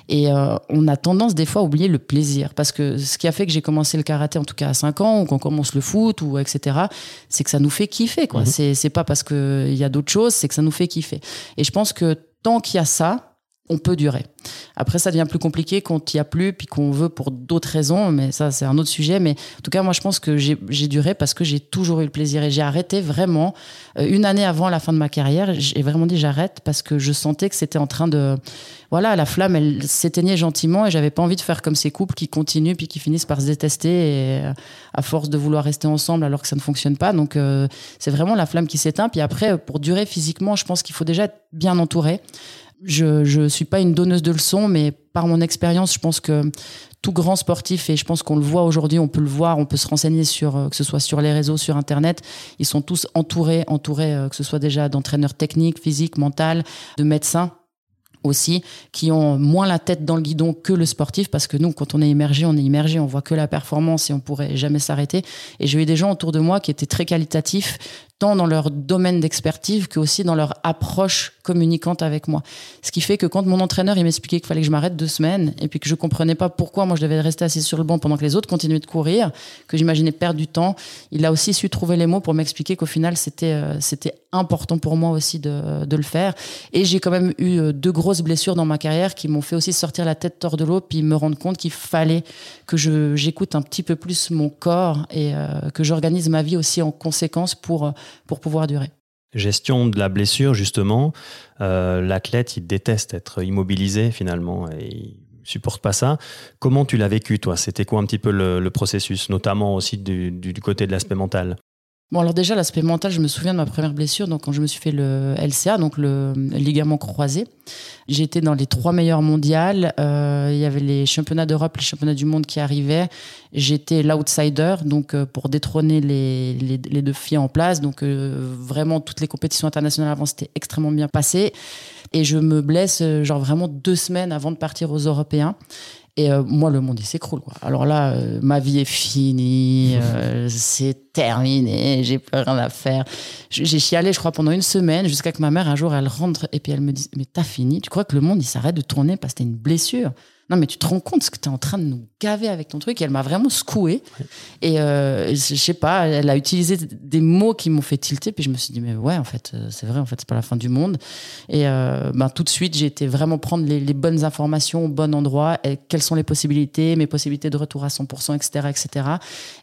Et 0.08 0.32
euh, 0.32 0.56
on 0.70 0.88
a 0.88 0.98
tendance 0.98 1.36
des 1.36 1.46
fois 1.46 1.62
à 1.62 1.66
oublier 1.66 1.88
le 1.88 2.00
plaisir. 2.00 2.56
Parce 2.56 2.72
que 2.72 2.98
ce 2.98 3.20
qui 3.20 3.28
a 3.28 3.32
fait 3.32 3.46
que 3.46 3.52
j'ai 3.52 3.62
commencé 3.62 3.96
le 3.96 4.02
karaté, 4.02 4.40
en 4.40 4.46
tout 4.46 4.56
cas 4.56 4.70
à 4.70 4.74
5 4.74 5.02
ans, 5.02 5.22
ou 5.22 5.26
qu'on 5.26 5.38
commence 5.38 5.76
le 5.76 5.82
foot, 5.82 6.24
ou 6.24 6.40
etc., 6.40 6.88
c'est 7.30 7.44
que 7.44 7.52
ça 7.52 7.60
nous 7.60 7.70
fait 7.70 7.88
kiffer. 7.88 8.28
quoi. 8.28 8.42
Mhm. 8.42 8.74
C'est 8.74 8.90
pas 8.90 9.04
parce 9.04 9.22
qu'il 9.22 9.76
y 9.76 9.84
a 9.84 9.90
d'autres 9.90 10.12
choses, 10.12 10.34
c'est 10.34 10.48
que 10.48 10.56
ça 10.56 10.64
nous 10.64 10.72
fait 10.72 10.88
kiffer. 10.88 11.22
Et 11.58 11.64
je 11.64 11.72
pense 11.72 11.94
que 11.94 12.18
tant 12.42 12.62
qu'il 12.62 12.78
y 12.78 12.82
a 12.82 12.86
ça, 12.86 13.29
on 13.70 13.78
peut 13.78 13.96
durer. 13.96 14.26
Après, 14.76 14.98
ça 14.98 15.12
devient 15.12 15.26
plus 15.30 15.40
compliqué 15.40 15.82
quand 15.82 16.14
il 16.14 16.18
n'y 16.18 16.22
a 16.22 16.24
plus, 16.24 16.54
puis 16.54 16.66
qu'on 16.66 16.92
veut 16.92 17.10
pour 17.10 17.32
d'autres 17.32 17.70
raisons, 17.70 18.12
mais 18.12 18.32
ça, 18.32 18.50
c'est 18.50 18.66
un 18.66 18.78
autre 18.78 18.90
sujet. 18.90 19.20
Mais 19.20 19.32
en 19.32 19.62
tout 19.64 19.70
cas, 19.70 19.84
moi, 19.84 19.94
je 19.94 20.02
pense 20.02 20.20
que 20.20 20.38
j'ai 20.38 20.88
duré 20.88 21.14
parce 21.14 21.34
que 21.34 21.44
j'ai 21.44 21.60
toujours 21.60 22.02
eu 22.02 22.06
le 22.06 22.10
plaisir 22.10 22.44
et 22.44 22.50
j'ai 22.50 22.62
arrêté 22.62 23.02
vraiment. 23.02 23.54
Euh, 23.98 24.08
une 24.10 24.26
année 24.26 24.46
avant 24.46 24.70
la 24.70 24.80
fin 24.80 24.94
de 24.94 24.98
ma 24.98 25.10
carrière, 25.10 25.54
j'ai 25.54 25.82
vraiment 25.82 26.06
dit 26.06 26.18
j'arrête 26.18 26.62
parce 26.64 26.82
que 26.82 26.98
je 26.98 27.12
sentais 27.12 27.50
que 27.50 27.56
c'était 27.56 27.78
en 27.78 27.88
train 27.88 28.08
de. 28.08 28.38
Voilà, 28.92 29.16
la 29.16 29.26
flamme, 29.26 29.56
elle 29.56 29.84
s'éteignait 29.84 30.36
gentiment 30.36 30.88
et 30.88 30.92
j'avais 30.92 31.12
pas 31.12 31.22
envie 31.22 31.36
de 31.36 31.42
faire 31.42 31.62
comme 31.62 31.76
ces 31.76 31.92
couples 31.92 32.16
qui 32.16 32.28
continuent 32.28 32.74
puis 32.74 32.88
qui 32.88 32.98
finissent 32.98 33.26
par 33.28 33.40
se 33.40 33.46
détester 33.46 33.90
euh, 33.92 34.54
à 34.96 35.02
force 35.04 35.30
de 35.30 35.38
vouloir 35.38 35.64
rester 35.64 35.88
ensemble 35.88 36.24
alors 36.24 36.42
que 36.42 36.48
ça 36.48 36.56
ne 36.56 36.62
fonctionne 36.62 36.98
pas. 36.98 37.14
Donc, 37.14 37.36
euh, 37.36 37.68
c'est 38.00 38.10
vraiment 38.10 38.34
la 38.34 38.48
flamme 38.48 38.66
qui 38.66 38.80
s'éteint. 38.80 39.10
Puis 39.10 39.22
après, 39.22 39.60
pour 39.60 39.80
durer 39.80 40.08
physiquement, 40.08 40.56
je 40.56 40.66
pense 40.66 40.82
qu'il 40.82 40.96
faut 40.96 41.06
déjà 41.06 41.26
être 41.26 41.36
bien 41.54 41.78
entouré 41.78 42.22
je 42.84 43.40
ne 43.42 43.48
suis 43.48 43.66
pas 43.66 43.80
une 43.80 43.94
donneuse 43.94 44.22
de 44.22 44.32
leçons, 44.32 44.68
mais 44.68 44.92
par 44.92 45.28
mon 45.28 45.42
expérience, 45.42 45.94
je 45.94 46.00
pense 46.00 46.20
que 46.20 46.50
tout 47.02 47.14
grand 47.14 47.36
sportif, 47.36 47.90
et 47.90 47.96
je 47.96 48.04
pense 48.04 48.24
qu'on 48.24 48.36
le 48.36 48.42
voit 48.42 48.64
aujourd'hui, 48.64 49.00
on 49.00 49.08
peut 49.08 49.22
le 49.22 49.28
voir, 49.28 49.58
on 49.58 49.66
peut 49.66 49.78
se 49.78 49.88
renseigner 49.88 50.26
sur, 50.26 50.58
euh, 50.58 50.70
que 50.70 50.76
ce 50.76 50.84
soit 50.84 51.00
sur 51.00 51.22
les 51.22 51.32
réseaux, 51.32 51.58
sur 51.58 51.78
Internet, 51.78 52.22
ils 52.60 52.66
sont 52.66 52.82
tous 52.82 53.08
entourés, 53.14 53.64
entourés, 53.68 54.14
euh, 54.14 54.30
que 54.30 54.36
ce 54.36 54.44
soit 54.44 54.60
déjà 54.60 54.90
d'entraîneurs 54.90 55.34
techniques, 55.34 55.80
physiques, 55.82 56.18
mentaux, 56.18 56.64
de 56.98 57.04
médecins 57.04 57.52
aussi, 58.24 58.64
qui 58.92 59.12
ont 59.12 59.38
moins 59.38 59.66
la 59.66 59.80
tête 59.80 60.04
dans 60.04 60.18
le 60.18 60.22
guidon 60.22 60.54
que 60.54 60.74
le 60.74 60.86
sportif, 60.86 61.30
parce 61.30 61.48
que 61.48 61.56
nous, 61.56 61.72
quand 61.72 61.96
on 61.96 62.02
est 62.02 62.10
immergé, 62.10 62.46
on 62.46 62.58
est 62.58 62.62
immergé, 62.62 63.00
on 63.00 63.06
voit 63.06 63.22
que 63.22 63.34
la 63.34 63.48
performance 63.48 64.10
et 64.10 64.14
on 64.14 64.20
pourrait 64.20 64.58
jamais 64.58 64.80
s'arrêter. 64.80 65.24
Et 65.60 65.68
j'ai 65.68 65.82
eu 65.82 65.86
des 65.86 65.96
gens 65.96 66.12
autour 66.12 66.34
de 66.34 66.40
moi 66.40 66.60
qui 66.60 66.70
étaient 66.70 66.86
très 66.86 67.06
qualitatifs, 67.06 67.78
tant 68.20 68.36
dans 68.36 68.46
leur 68.46 68.70
domaine 68.70 69.22
d'expertise 69.22 69.88
que 69.88 70.00
aussi 70.00 70.24
dans 70.24 70.36
leur 70.36 70.54
approche 70.64 71.34
communicante 71.42 72.02
avec 72.02 72.28
moi. 72.28 72.44
Ce 72.82 72.92
qui 72.92 73.02
fait 73.02 73.18
que 73.18 73.26
quand 73.26 73.46
mon 73.46 73.62
entraîneur 73.62 73.98
il 73.98 74.04
m'expliquait 74.04 74.40
qu'il 74.40 74.48
fallait 74.48 74.60
que 74.60 74.68
je 74.68 74.72
m'arrête 74.72 74.98
deux 74.98 75.08
semaines 75.08 75.54
et 75.60 75.70
puis 75.70 75.80
que 75.80 75.88
je 75.88 75.96
comprenais 75.96 76.36
pas 76.36 76.50
pourquoi 76.50 76.86
moi 76.86 76.98
je 76.98 77.02
devais 77.02 77.22
rester 77.22 77.46
assis 77.46 77.64
sur 77.64 77.78
le 77.78 77.84
banc 77.84 77.98
pendant 77.98 78.18
que 78.18 78.24
les 78.24 78.36
autres 78.36 78.50
continuaient 78.50 78.80
de 78.80 78.86
courir, 78.86 79.32
que 79.68 79.78
j'imaginais 79.78 80.12
perdre 80.12 80.38
du 80.38 80.48
temps, 80.48 80.76
il 81.12 81.26
a 81.26 81.32
aussi 81.32 81.54
su 81.54 81.70
trouver 81.70 81.96
les 81.96 82.08
mots 82.08 82.20
pour 82.20 82.34
m'expliquer 82.34 82.76
qu'au 82.76 82.86
final 82.86 83.16
c'était 83.16 83.54
euh, 83.54 83.80
c'était 83.80 84.14
important 84.32 84.78
pour 84.78 84.96
moi 84.96 85.10
aussi 85.10 85.40
de, 85.40 85.86
de 85.86 85.96
le 85.96 86.04
faire. 86.04 86.36
Et 86.72 86.86
j'ai 86.86 87.00
quand 87.00 87.10
même 87.10 87.34
eu 87.40 87.58
euh, 87.58 87.72
deux 87.74 87.92
grosses 87.92 88.22
blessures 88.22 88.56
dans 88.56 88.66
ma 88.66 88.78
carrière 88.78 89.16
qui 89.16 89.28
m'ont 89.28 89.42
fait 89.42 89.56
aussi 89.56 89.74
sortir 89.74 90.06
la 90.06 90.14
tête 90.14 90.44
hors 90.44 90.58
de 90.58 90.66
l'eau 90.66 90.82
puis 90.82 91.02
me 91.02 91.16
rendre 91.16 91.38
compte 91.38 91.58
qu'il 91.58 91.72
fallait 91.72 92.24
que 92.68 92.78
je 92.78 93.16
j'écoute 93.16 93.56
un 93.56 93.62
petit 93.62 93.82
peu 93.82 93.96
plus 93.96 94.30
mon 94.30 94.50
corps 94.50 95.08
et 95.10 95.34
euh, 95.34 95.70
que 95.74 95.84
j'organise 95.84 96.30
ma 96.30 96.44
vie 96.44 96.58
aussi 96.58 96.82
en 96.82 96.92
conséquence 96.92 97.56
pour 97.56 97.94
pour 98.28 98.40
pouvoir 98.40 98.68
durer. 98.68 98.92
Gestion 99.34 99.88
de 99.88 100.00
la 100.00 100.10
blessure, 100.10 100.54
justement. 100.54 101.14
Euh, 101.62 102.02
l'athlète, 102.02 102.58
il 102.58 102.66
déteste 102.66 103.14
être 103.14 103.44
immobilisé 103.44 104.12
finalement 104.12 104.70
et 104.72 104.88
il 104.88 105.20
supporte 105.44 105.82
pas 105.82 105.94
ça. 105.94 106.18
Comment 106.60 106.86
tu 106.86 106.98
l'as 106.98 107.08
vécu, 107.08 107.40
toi? 107.40 107.56
C'était 107.56 107.86
quoi 107.86 108.00
un 108.00 108.06
petit 108.06 108.18
peu 108.18 108.32
le, 108.32 108.68
processus, 108.70 109.30
notamment 109.30 109.76
aussi 109.76 109.98
du 109.98 110.54
côté 110.62 110.88
de 110.88 110.92
l'aspect 110.92 111.16
mental? 111.16 111.58
Bon, 112.12 112.22
alors 112.22 112.34
déjà, 112.34 112.56
l'aspect 112.56 112.82
mental, 112.82 113.12
je 113.12 113.22
me 113.22 113.28
souviens 113.28 113.54
de 113.54 113.58
ma 113.58 113.68
première 113.68 113.94
blessure, 113.94 114.28
donc 114.28 114.44
quand 114.46 114.52
je 114.52 114.62
me 114.62 114.66
suis 114.66 114.82
fait 114.82 114.92
le 114.92 115.36
LCA, 115.38 115.78
donc 115.78 115.96
le 115.96 116.34
ligament 116.36 116.98
croisé. 116.98 117.46
J'étais 118.08 118.42
dans 118.42 118.56
les 118.56 118.66
trois 118.66 118.94
meilleurs 118.94 119.22
mondiales. 119.22 119.94
Euh, 120.00 120.50
il 120.52 120.58
y 120.58 120.66
avait 120.66 120.80
les 120.80 121.06
championnats 121.06 121.46
d'Europe, 121.46 121.78
les 121.78 121.84
championnats 121.84 122.16
du 122.16 122.26
monde 122.26 122.48
qui 122.48 122.60
arrivaient. 122.60 123.10
J'étais 123.54 124.02
l'outsider, 124.02 124.78
donc 124.86 125.14
euh, 125.14 125.28
pour 125.28 125.50
détrôner 125.50 126.02
les, 126.02 126.56
les, 126.56 126.78
les, 126.78 127.02
deux 127.04 127.14
filles 127.14 127.38
en 127.38 127.48
place. 127.48 127.80
Donc 127.80 128.02
euh, 128.02 128.36
vraiment, 128.60 129.02
toutes 129.02 129.22
les 129.22 129.28
compétitions 129.28 129.68
internationales 129.68 130.12
avant, 130.12 130.26
c'était 130.26 130.50
extrêmement 130.56 130.92
bien 130.92 131.10
passé. 131.10 131.54
Et 132.12 132.24
je 132.24 132.40
me 132.40 132.62
blesse, 132.62 133.02
euh, 133.02 133.24
genre 133.24 133.40
vraiment 133.40 133.68
deux 133.68 133.96
semaines 133.96 134.32
avant 134.32 134.52
de 134.52 134.58
partir 134.58 134.92
aux 134.92 134.98
Européens. 134.98 135.56
Et 136.20 136.30
euh, 136.30 136.44
moi, 136.44 136.70
le 136.70 136.82
monde, 136.82 137.00
il 137.00 137.06
s'écroule. 137.06 137.40
Alors 137.62 137.86
là, 137.86 138.12
euh, 138.12 138.40
ma 138.42 138.60
vie 138.60 138.80
est 138.80 138.86
finie, 138.86 139.96
euh, 139.96 140.48
c'est 140.52 141.14
terminé, 141.14 142.04
j'ai 142.04 142.20
plus 142.20 142.38
rien 142.38 142.58
à 142.58 142.68
faire. 142.68 143.06
J'ai 143.50 143.80
chialé, 143.80 144.12
je 144.12 144.20
crois, 144.20 144.34
pendant 144.34 144.52
une 144.52 144.62
semaine, 144.62 145.08
jusqu'à 145.08 145.32
que 145.32 145.40
ma 145.40 145.50
mère, 145.50 145.70
un 145.70 145.78
jour, 145.78 145.96
elle 145.96 146.10
rentre 146.10 146.50
et 146.52 146.60
puis 146.60 146.74
elle 146.74 146.82
me 146.82 146.92
dit 146.92 147.10
Mais 147.16 147.24
t'as 147.24 147.44
fini? 147.44 147.80
Tu 147.80 147.90
crois 147.90 148.04
que 148.04 148.16
le 148.16 148.22
monde, 148.22 148.42
il 148.42 148.46
s'arrête 148.46 148.76
de 148.76 148.82
tourner 148.82 149.16
parce 149.16 149.34
que 149.34 149.38
t'as 149.38 149.44
une 149.46 149.56
blessure? 149.56 150.12
Non, 150.50 150.58
mais 150.58 150.66
tu 150.66 150.78
te 150.78 150.88
rends 150.88 151.00
compte 151.00 151.22
ce 151.22 151.30
que 151.30 151.38
tu 151.38 151.48
es 151.48 151.52
en 151.52 151.60
train 151.60 151.78
de 151.78 151.84
nous 151.84 152.02
gaver 152.20 152.48
avec 152.48 152.70
ton 152.70 152.80
truc. 152.80 153.00
Et 153.02 153.04
elle 153.04 153.12
m'a 153.12 153.22
vraiment 153.22 153.50
secoué. 153.50 154.02
Et 154.64 154.80
euh, 154.80 155.30
je 155.30 155.56
sais 155.56 155.76
pas, 155.76 156.08
elle 156.08 156.30
a 156.30 156.36
utilisé 156.36 156.76
des 156.78 157.22
mots 157.22 157.54
qui 157.54 157.70
m'ont 157.70 157.84
fait 157.84 157.98
tilter. 157.98 158.32
Puis 158.32 158.44
je 158.44 158.50
me 158.50 158.56
suis 158.56 158.74
dit, 158.74 158.82
mais 158.82 158.96
ouais, 158.96 159.18
en 159.18 159.24
fait, 159.24 159.52
euh, 159.54 159.68
c'est 159.70 159.86
vrai, 159.86 160.00
en 160.00 160.08
fait, 160.08 160.16
c'est 160.20 160.28
pas 160.28 160.36
la 160.36 160.42
fin 160.42 160.56
du 160.56 160.68
monde. 160.68 160.98
Et 161.50 161.68
euh, 161.68 162.12
ben, 162.16 162.30
tout 162.30 162.44
de 162.44 162.50
suite, 162.50 162.76
j'ai 162.76 162.88
été 162.88 163.06
vraiment 163.06 163.38
prendre 163.38 163.66
les, 163.66 163.94
bonnes 163.94 164.24
informations 164.26 164.86
au 164.86 164.88
bon 164.88 165.14
endroit. 165.14 165.60
Et 165.64 165.78
quelles 165.88 166.02
sont 166.02 166.16
les 166.16 166.24
possibilités, 166.24 166.96
mes 166.96 167.08
possibilités 167.08 167.52
de 167.52 167.58
retour 167.58 167.84
à 167.84 167.90
100%, 167.90 168.36
etc., 168.36 168.68
etc. 168.70 169.06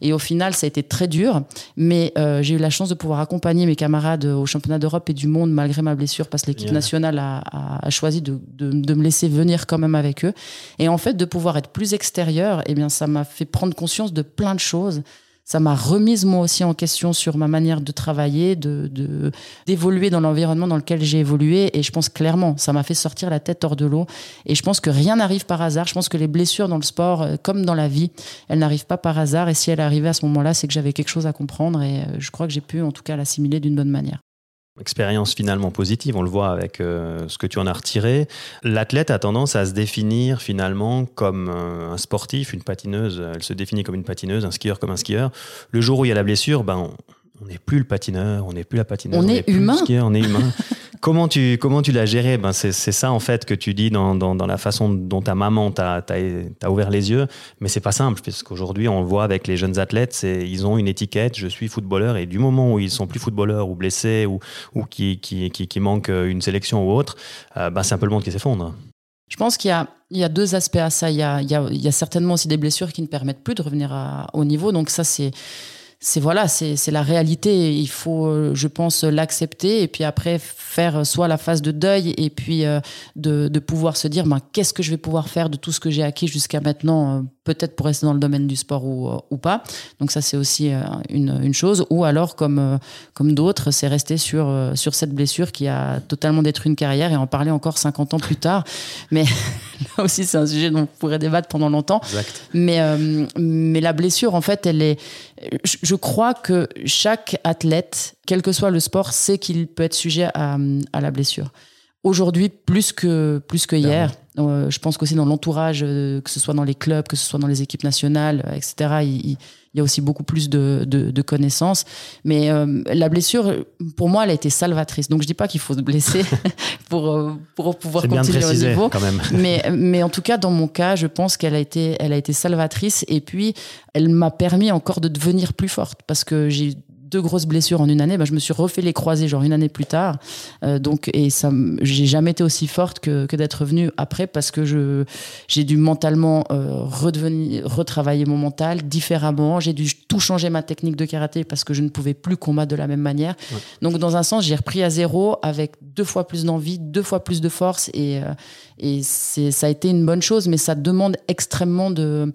Et 0.00 0.12
au 0.12 0.18
final, 0.20 0.54
ça 0.54 0.66
a 0.66 0.68
été 0.68 0.84
très 0.84 1.08
dur. 1.08 1.42
Mais 1.76 2.12
euh, 2.16 2.42
j'ai 2.42 2.54
eu 2.54 2.58
la 2.58 2.70
chance 2.70 2.88
de 2.88 2.94
pouvoir 2.94 3.18
accompagner 3.18 3.66
mes 3.66 3.76
camarades 3.76 4.24
au 4.24 4.46
championnat 4.46 4.78
d'Europe 4.78 5.10
et 5.10 5.14
du 5.14 5.26
monde 5.26 5.50
malgré 5.50 5.82
ma 5.82 5.96
blessure 5.96 6.28
parce 6.28 6.44
que 6.44 6.48
l'équipe 6.48 6.70
nationale 6.70 7.18
a, 7.18 7.42
a, 7.82 7.90
choisi 7.90 8.22
de, 8.22 8.38
de, 8.54 8.70
de 8.70 8.94
me 8.94 9.02
laisser 9.02 9.28
venir 9.28 9.66
quand 9.66 9.78
même 9.78 9.96
avec 9.96 10.24
eux. 10.24 10.32
Et 10.78 10.88
en 10.88 10.98
fait, 10.98 11.14
de 11.14 11.24
pouvoir 11.24 11.56
être 11.56 11.70
plus 11.70 11.94
extérieur, 11.94 12.62
eh 12.66 12.74
bien, 12.74 12.88
ça 12.88 13.06
m'a 13.06 13.24
fait 13.24 13.44
prendre 13.44 13.74
conscience 13.74 14.12
de 14.12 14.22
plein 14.22 14.54
de 14.54 14.60
choses. 14.60 15.02
Ça 15.48 15.60
m'a 15.60 15.76
remise 15.76 16.24
moi 16.24 16.40
aussi 16.40 16.64
en 16.64 16.74
question 16.74 17.12
sur 17.12 17.36
ma 17.36 17.46
manière 17.46 17.80
de 17.80 17.92
travailler, 17.92 18.56
de 18.56 18.90
d'évoluer 19.64 20.10
dans 20.10 20.18
l'environnement 20.18 20.66
dans 20.66 20.76
lequel 20.76 21.00
j'ai 21.04 21.20
évolué. 21.20 21.70
Et 21.78 21.84
je 21.84 21.92
pense 21.92 22.08
clairement, 22.08 22.56
ça 22.56 22.72
m'a 22.72 22.82
fait 22.82 22.94
sortir 22.94 23.30
la 23.30 23.38
tête 23.38 23.62
hors 23.62 23.76
de 23.76 23.86
l'eau. 23.86 24.06
Et 24.44 24.56
je 24.56 24.62
pense 24.64 24.80
que 24.80 24.90
rien 24.90 25.14
n'arrive 25.14 25.46
par 25.46 25.62
hasard. 25.62 25.86
Je 25.86 25.94
pense 25.94 26.08
que 26.08 26.16
les 26.16 26.26
blessures 26.26 26.66
dans 26.66 26.78
le 26.78 26.82
sport, 26.82 27.22
euh, 27.22 27.36
comme 27.40 27.64
dans 27.64 27.74
la 27.74 27.86
vie, 27.86 28.10
elles 28.48 28.58
n'arrivent 28.58 28.86
pas 28.86 28.98
par 28.98 29.20
hasard. 29.20 29.48
Et 29.48 29.54
si 29.54 29.70
elles 29.70 29.80
arrivaient 29.80 30.08
à 30.08 30.14
ce 30.14 30.26
moment-là, 30.26 30.52
c'est 30.52 30.66
que 30.66 30.72
j'avais 30.72 30.92
quelque 30.92 31.10
chose 31.10 31.28
à 31.28 31.32
comprendre. 31.32 31.80
Et 31.80 32.00
euh, 32.00 32.04
je 32.18 32.32
crois 32.32 32.48
que 32.48 32.52
j'ai 32.52 32.60
pu, 32.60 32.82
en 32.82 32.90
tout 32.90 33.04
cas, 33.04 33.14
l'assimiler 33.14 33.60
d'une 33.60 33.76
bonne 33.76 33.88
manière 33.88 34.25
expérience 34.80 35.34
finalement 35.34 35.70
positive, 35.70 36.16
on 36.16 36.22
le 36.22 36.28
voit 36.28 36.50
avec 36.50 36.80
euh, 36.80 37.26
ce 37.28 37.38
que 37.38 37.46
tu 37.46 37.58
en 37.58 37.66
as 37.66 37.72
retiré. 37.72 38.28
L'athlète 38.62 39.10
a 39.10 39.18
tendance 39.18 39.56
à 39.56 39.66
se 39.66 39.72
définir 39.72 40.42
finalement 40.42 41.04
comme 41.06 41.48
un 41.48 41.96
sportif, 41.96 42.52
une 42.52 42.62
patineuse, 42.62 43.22
elle 43.34 43.42
se 43.42 43.52
définit 43.52 43.82
comme 43.82 43.94
une 43.94 44.04
patineuse, 44.04 44.44
un 44.44 44.50
skieur 44.50 44.78
comme 44.78 44.90
un 44.90 44.96
skieur. 44.96 45.30
Le 45.70 45.80
jour 45.80 46.00
où 46.00 46.04
il 46.04 46.08
y 46.08 46.12
a 46.12 46.14
la 46.14 46.22
blessure, 46.22 46.64
ben, 46.64 46.90
n'est 47.44 47.58
plus 47.58 47.78
le 47.78 47.84
patineur, 47.84 48.46
on 48.46 48.52
n'est 48.52 48.64
plus 48.64 48.78
la 48.78 48.84
patineuse. 48.84 49.22
On, 49.22 49.28
est 49.28 49.48
humain. 49.48 49.76
on 49.88 50.14
est 50.14 50.20
humain. 50.20 50.52
comment 51.00 51.28
tu, 51.28 51.58
comment 51.60 51.82
tu 51.82 51.92
l'as 51.92 52.06
géré? 52.06 52.38
Ben 52.38 52.52
c'est, 52.52 52.72
ça 52.72 53.12
en 53.12 53.20
fait 53.20 53.44
que 53.44 53.54
tu 53.54 53.74
dis 53.74 53.90
dans, 53.90 54.14
dans, 54.14 54.34
dans 54.34 54.46
la 54.46 54.56
façon 54.56 54.88
dont 54.88 55.22
ta 55.22 55.34
maman 55.34 55.70
t'a, 55.70 56.02
t'a, 56.02 56.70
ouvert 56.70 56.90
les 56.90 57.10
yeux. 57.10 57.26
Mais 57.60 57.68
c'est 57.68 57.80
pas 57.80 57.92
simple, 57.92 58.20
parce 58.24 58.42
qu'aujourd'hui, 58.42 58.88
on 58.88 59.00
le 59.00 59.06
voit 59.06 59.24
avec 59.24 59.46
les 59.46 59.56
jeunes 59.56 59.78
athlètes, 59.78 60.22
ils 60.24 60.66
ont 60.66 60.78
une 60.78 60.88
étiquette, 60.88 61.36
je 61.36 61.46
suis 61.46 61.68
footballeur, 61.68 62.16
et 62.16 62.26
du 62.26 62.38
moment 62.38 62.72
où 62.74 62.78
ils 62.78 62.90
sont 62.90 63.06
plus 63.06 63.20
footballeurs 63.20 63.68
ou 63.68 63.74
blessés 63.74 64.26
ou, 64.26 64.40
ou 64.74 64.84
qui, 64.84 65.18
qui, 65.20 65.50
qui, 65.50 65.68
qui 65.68 65.80
manquent 65.80 66.08
une 66.08 66.42
sélection 66.42 66.86
ou 66.88 66.92
autre, 66.92 67.16
euh, 67.56 67.70
ben 67.70 67.82
c'est 67.82 67.94
un 67.94 67.98
peu 67.98 68.06
le 68.06 68.12
monde 68.12 68.24
qui 68.24 68.32
s'effondre. 68.32 68.74
Je 69.28 69.36
pense 69.36 69.56
qu'il 69.56 69.70
y 69.70 69.72
a, 69.72 69.88
il 70.10 70.18
y 70.18 70.24
a 70.24 70.28
deux 70.28 70.54
aspects 70.54 70.76
à 70.76 70.90
ça. 70.90 71.10
Il 71.10 71.16
y 71.16 71.22
a, 71.22 71.42
il 71.42 71.50
y 71.50 71.54
a, 71.54 71.66
il 71.70 71.80
y 71.80 71.88
a 71.88 71.92
certainement 71.92 72.34
aussi 72.34 72.48
des 72.48 72.56
blessures 72.56 72.92
qui 72.92 73.02
ne 73.02 73.08
permettent 73.08 73.42
plus 73.42 73.54
de 73.54 73.62
revenir 73.62 73.92
à, 73.92 74.28
au 74.34 74.44
niveau. 74.44 74.70
Donc 74.70 74.88
ça, 74.88 75.02
c'est 75.02 75.32
c'est 75.98 76.20
voilà, 76.20 76.46
c'est 76.48 76.90
la 76.90 77.02
réalité. 77.02 77.74
Il 77.74 77.88
faut, 77.88 78.26
euh, 78.26 78.54
je 78.54 78.68
pense, 78.68 79.02
l'accepter 79.04 79.82
et 79.82 79.88
puis 79.88 80.04
après 80.04 80.38
faire 80.38 81.06
soit 81.06 81.28
la 81.28 81.38
phase 81.38 81.62
de 81.62 81.70
deuil 81.70 82.14
et 82.18 82.30
puis 82.30 82.64
euh, 82.64 82.80
de, 83.16 83.48
de, 83.48 83.58
pouvoir 83.58 83.96
se 83.96 84.06
dire, 84.06 84.26
ben, 84.26 84.38
qu'est-ce 84.52 84.74
que 84.74 84.82
je 84.82 84.90
vais 84.90 84.98
pouvoir 84.98 85.28
faire 85.28 85.48
de 85.48 85.56
tout 85.56 85.72
ce 85.72 85.80
que 85.80 85.90
j'ai 85.90 86.02
acquis 86.02 86.28
jusqu'à 86.28 86.60
maintenant, 86.60 87.18
euh, 87.18 87.22
peut-être 87.46 87.76
pour 87.76 87.86
rester 87.86 88.04
dans 88.04 88.12
le 88.12 88.18
domaine 88.18 88.46
du 88.46 88.56
sport 88.56 88.84
ou, 88.84 89.10
ou 89.30 89.36
pas. 89.38 89.62
Donc 90.00 90.10
ça, 90.10 90.20
c'est 90.20 90.36
aussi 90.36 90.70
une, 91.08 91.40
une, 91.42 91.54
chose. 91.54 91.86
Ou 91.90 92.04
alors, 92.04 92.36
comme, 92.36 92.78
comme 93.14 93.34
d'autres, 93.34 93.70
c'est 93.70 93.88
rester 93.88 94.18
sur, 94.18 94.72
sur 94.74 94.94
cette 94.94 95.12
blessure 95.12 95.52
qui 95.52 95.68
a 95.68 96.00
totalement 96.00 96.42
détruit 96.42 96.70
une 96.70 96.76
carrière 96.76 97.12
et 97.12 97.16
en 97.16 97.26
parler 97.26 97.50
encore 97.50 97.78
50 97.78 98.14
ans 98.14 98.18
plus 98.18 98.36
tard. 98.36 98.64
Mais 99.10 99.24
là 99.98 100.04
aussi, 100.04 100.24
c'est 100.24 100.38
un 100.38 100.46
sujet 100.46 100.70
dont 100.70 100.80
on 100.80 100.86
pourrait 100.86 101.18
débattre 101.18 101.48
pendant 101.48 101.70
longtemps. 101.70 102.00
Mais, 102.52 102.80
mais 103.38 103.80
la 103.80 103.92
blessure, 103.92 104.34
en 104.34 104.40
fait, 104.40 104.66
elle 104.66 104.82
est 104.82 104.98
je 105.82 105.94
crois 105.94 106.34
que 106.34 106.68
chaque 106.84 107.38
athlète, 107.44 108.16
quel 108.26 108.42
que 108.42 108.52
soit 108.52 108.70
le 108.70 108.80
sport, 108.80 109.12
sait 109.12 109.38
qu'il 109.38 109.66
peut 109.66 109.82
être 109.82 109.94
sujet 109.94 110.28
à, 110.34 110.58
la 111.00 111.10
blessure. 111.10 111.50
Aujourd'hui, 112.06 112.50
plus 112.50 112.92
que, 112.92 113.42
plus 113.48 113.66
que 113.66 113.74
hier, 113.74 114.12
euh, 114.38 114.70
je 114.70 114.78
pense 114.78 114.96
qu'aussi 114.96 115.16
dans 115.16 115.24
l'entourage, 115.24 115.80
euh, 115.82 116.20
que 116.20 116.30
ce 116.30 116.38
soit 116.38 116.54
dans 116.54 116.62
les 116.62 116.76
clubs, 116.76 117.04
que 117.08 117.16
ce 117.16 117.26
soit 117.26 117.40
dans 117.40 117.48
les 117.48 117.62
équipes 117.62 117.82
nationales, 117.82 118.44
euh, 118.46 118.54
etc., 118.54 119.00
il, 119.02 119.36
y 119.74 119.80
a 119.80 119.82
aussi 119.82 120.00
beaucoup 120.00 120.22
plus 120.22 120.48
de, 120.48 120.84
de, 120.86 121.22
connaissances. 121.22 121.84
Mais 122.24 122.48
la 122.86 123.08
blessure, 123.10 123.66
pour 123.96 124.08
moi, 124.08 124.24
elle 124.24 124.30
a 124.30 124.34
été 124.34 124.48
salvatrice. 124.48 125.08
Donc 125.08 125.20
je 125.20 125.26
dis 125.26 125.34
pas 125.34 125.48
qu'il 125.48 125.60
faut 125.60 125.74
se 125.74 125.80
blesser 125.80 126.24
pour, 126.88 127.36
pour 127.56 127.78
pouvoir 127.78 128.08
continuer 128.08 128.44
au 128.44 128.52
niveau. 128.54 128.88
Quand 128.88 129.00
même. 129.00 129.20
mais, 129.32 129.62
mais 129.70 130.02
en 130.02 130.08
tout 130.08 130.22
cas, 130.22 130.38
dans 130.38 130.50
mon 130.50 130.66
cas, 130.66 130.96
je 130.96 131.06
pense 131.06 131.36
qu'elle 131.36 131.54
a 131.54 131.58
été, 131.58 131.96
elle 132.00 132.14
a 132.14 132.16
été 132.16 132.32
salvatrice. 132.32 133.04
Et 133.08 133.20
puis, 133.20 133.52
elle 133.92 134.08
m'a 134.08 134.30
permis 134.30 134.70
encore 134.70 135.02
de 135.02 135.08
devenir 135.08 135.52
plus 135.52 135.68
forte 135.68 136.00
parce 136.06 136.24
que 136.24 136.48
j'ai 136.48 136.78
deux 137.10 137.22
grosses 137.22 137.46
blessures 137.46 137.80
en 137.80 137.88
une 137.88 138.00
année, 138.00 138.18
bah, 138.18 138.24
je 138.24 138.32
me 138.32 138.38
suis 138.38 138.52
refait 138.52 138.82
les 138.82 138.92
croisés 138.92 139.28
genre 139.28 139.42
une 139.42 139.52
année 139.52 139.68
plus 139.68 139.86
tard. 139.86 140.18
Euh, 140.64 140.78
donc 140.78 141.08
et 141.12 141.30
ça, 141.30 141.50
j'ai 141.82 142.06
jamais 142.06 142.32
été 142.32 142.42
aussi 142.42 142.66
forte 142.66 143.00
que, 143.00 143.26
que 143.26 143.36
d'être 143.36 143.54
revenue 143.54 143.90
après 143.96 144.26
parce 144.26 144.50
que 144.50 144.64
je 144.64 145.04
j'ai 145.48 145.64
dû 145.64 145.76
mentalement 145.76 146.44
euh, 146.50 146.82
redevenir, 146.82 147.66
retravailler 147.66 148.24
mon 148.24 148.36
mental 148.36 148.82
différemment. 148.82 149.60
J'ai 149.60 149.72
dû 149.72 149.88
tout 150.08 150.20
changer 150.20 150.50
ma 150.50 150.62
technique 150.62 150.96
de 150.96 151.04
karaté 151.04 151.44
parce 151.44 151.64
que 151.64 151.74
je 151.74 151.82
ne 151.82 151.88
pouvais 151.88 152.14
plus 152.14 152.36
combattre 152.36 152.70
de 152.70 152.76
la 152.76 152.86
même 152.86 153.00
manière. 153.00 153.34
Donc 153.82 153.98
dans 153.98 154.16
un 154.16 154.22
sens, 154.22 154.44
j'ai 154.44 154.56
repris 154.56 154.82
à 154.82 154.90
zéro 154.90 155.36
avec 155.42 155.74
deux 155.80 156.04
fois 156.04 156.26
plus 156.26 156.44
d'envie, 156.44 156.78
deux 156.78 157.02
fois 157.02 157.22
plus 157.22 157.40
de 157.40 157.48
force 157.48 157.90
et 157.94 158.18
euh, 158.18 158.32
et 158.78 159.02
c'est 159.02 159.50
ça 159.50 159.66
a 159.66 159.70
été 159.70 159.88
une 159.88 160.04
bonne 160.04 160.22
chose, 160.22 160.48
mais 160.48 160.56
ça 160.56 160.74
demande 160.74 161.16
extrêmement 161.28 161.90
de 161.90 162.32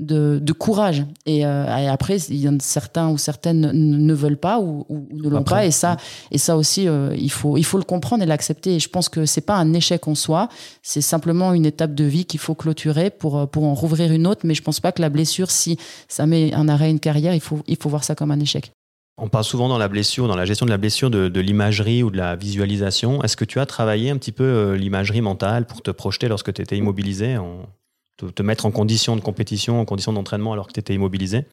de, 0.00 0.52
courage. 0.52 1.04
Et, 1.26 1.44
euh, 1.44 1.90
après, 1.90 2.16
il 2.28 2.36
y 2.36 2.48
en 2.48 2.56
a 2.56 2.60
certains 2.60 3.10
ou 3.10 3.18
certaines 3.18 3.70
ne 3.72 4.14
veulent 4.14 4.36
pas 4.36 4.60
ou, 4.60 4.86
ne 5.12 5.28
l'ont 5.28 5.44
pas. 5.44 5.66
Et 5.66 5.70
ça, 5.70 5.96
et 6.30 6.38
ça 6.38 6.56
aussi, 6.56 6.88
euh, 6.88 7.14
il, 7.16 7.30
faut, 7.30 7.56
il 7.56 7.64
faut 7.64 7.78
le 7.78 7.84
comprendre 7.84 8.22
et 8.22 8.26
l'accepter. 8.26 8.76
Et 8.76 8.80
je 8.80 8.88
pense 8.88 9.08
que 9.08 9.26
c'est 9.26 9.40
pas 9.40 9.56
un 9.56 9.72
échec 9.74 10.08
en 10.08 10.14
soi, 10.14 10.48
c'est 10.82 11.00
simplement 11.00 11.52
une 11.52 11.66
étape 11.66 11.94
de 11.94 12.04
vie 12.04 12.24
qu'il 12.24 12.40
faut 12.40 12.54
clôturer 12.54 13.10
pour, 13.10 13.38
euh, 13.38 13.46
pour 13.46 13.64
en 13.64 13.74
rouvrir 13.74 14.12
une 14.12 14.26
autre. 14.26 14.42
Mais 14.44 14.54
je 14.54 14.62
pense 14.62 14.80
pas 14.80 14.92
que 14.92 15.02
la 15.02 15.10
blessure, 15.10 15.50
si 15.50 15.78
ça 16.08 16.26
met 16.26 16.52
un 16.54 16.68
arrêt 16.68 16.86
à 16.86 16.90
une 16.90 17.00
carrière, 17.00 17.34
il 17.34 17.40
faut, 17.40 17.60
il 17.66 17.76
faut 17.76 17.88
voir 17.88 18.04
ça 18.04 18.14
comme 18.14 18.30
un 18.30 18.40
échec. 18.40 18.72
On 19.22 19.28
parle 19.28 19.44
souvent 19.44 19.68
dans 19.68 19.78
la 19.78 19.88
blessure, 19.88 20.28
dans 20.28 20.36
la 20.36 20.46
gestion 20.46 20.64
de 20.66 20.70
la 20.70 20.78
blessure, 20.78 21.10
de, 21.10 21.28
de 21.28 21.40
l'imagerie 21.40 22.02
ou 22.02 22.10
de 22.10 22.16
la 22.16 22.36
visualisation. 22.36 23.22
Est-ce 23.22 23.36
que 23.36 23.44
tu 23.44 23.60
as 23.60 23.66
travaillé 23.66 24.10
un 24.10 24.16
petit 24.16 24.32
peu 24.32 24.72
l'imagerie 24.74 25.20
mentale 25.20 25.66
pour 25.66 25.82
te 25.82 25.90
projeter 25.90 26.26
lorsque 26.28 26.52
tu 26.54 26.62
étais 26.62 26.76
immobilisé 26.78 27.36
en 27.36 27.66
te, 28.28 28.42
mettre 28.42 28.66
en 28.66 28.70
condition 28.70 29.16
de 29.16 29.20
compétition, 29.20 29.80
en 29.80 29.84
condition 29.84 30.12
d'entraînement 30.12 30.52
alors 30.52 30.66
que 30.66 30.72
tu 30.72 30.80
étais 30.80 30.94
immobilisé? 30.94 31.46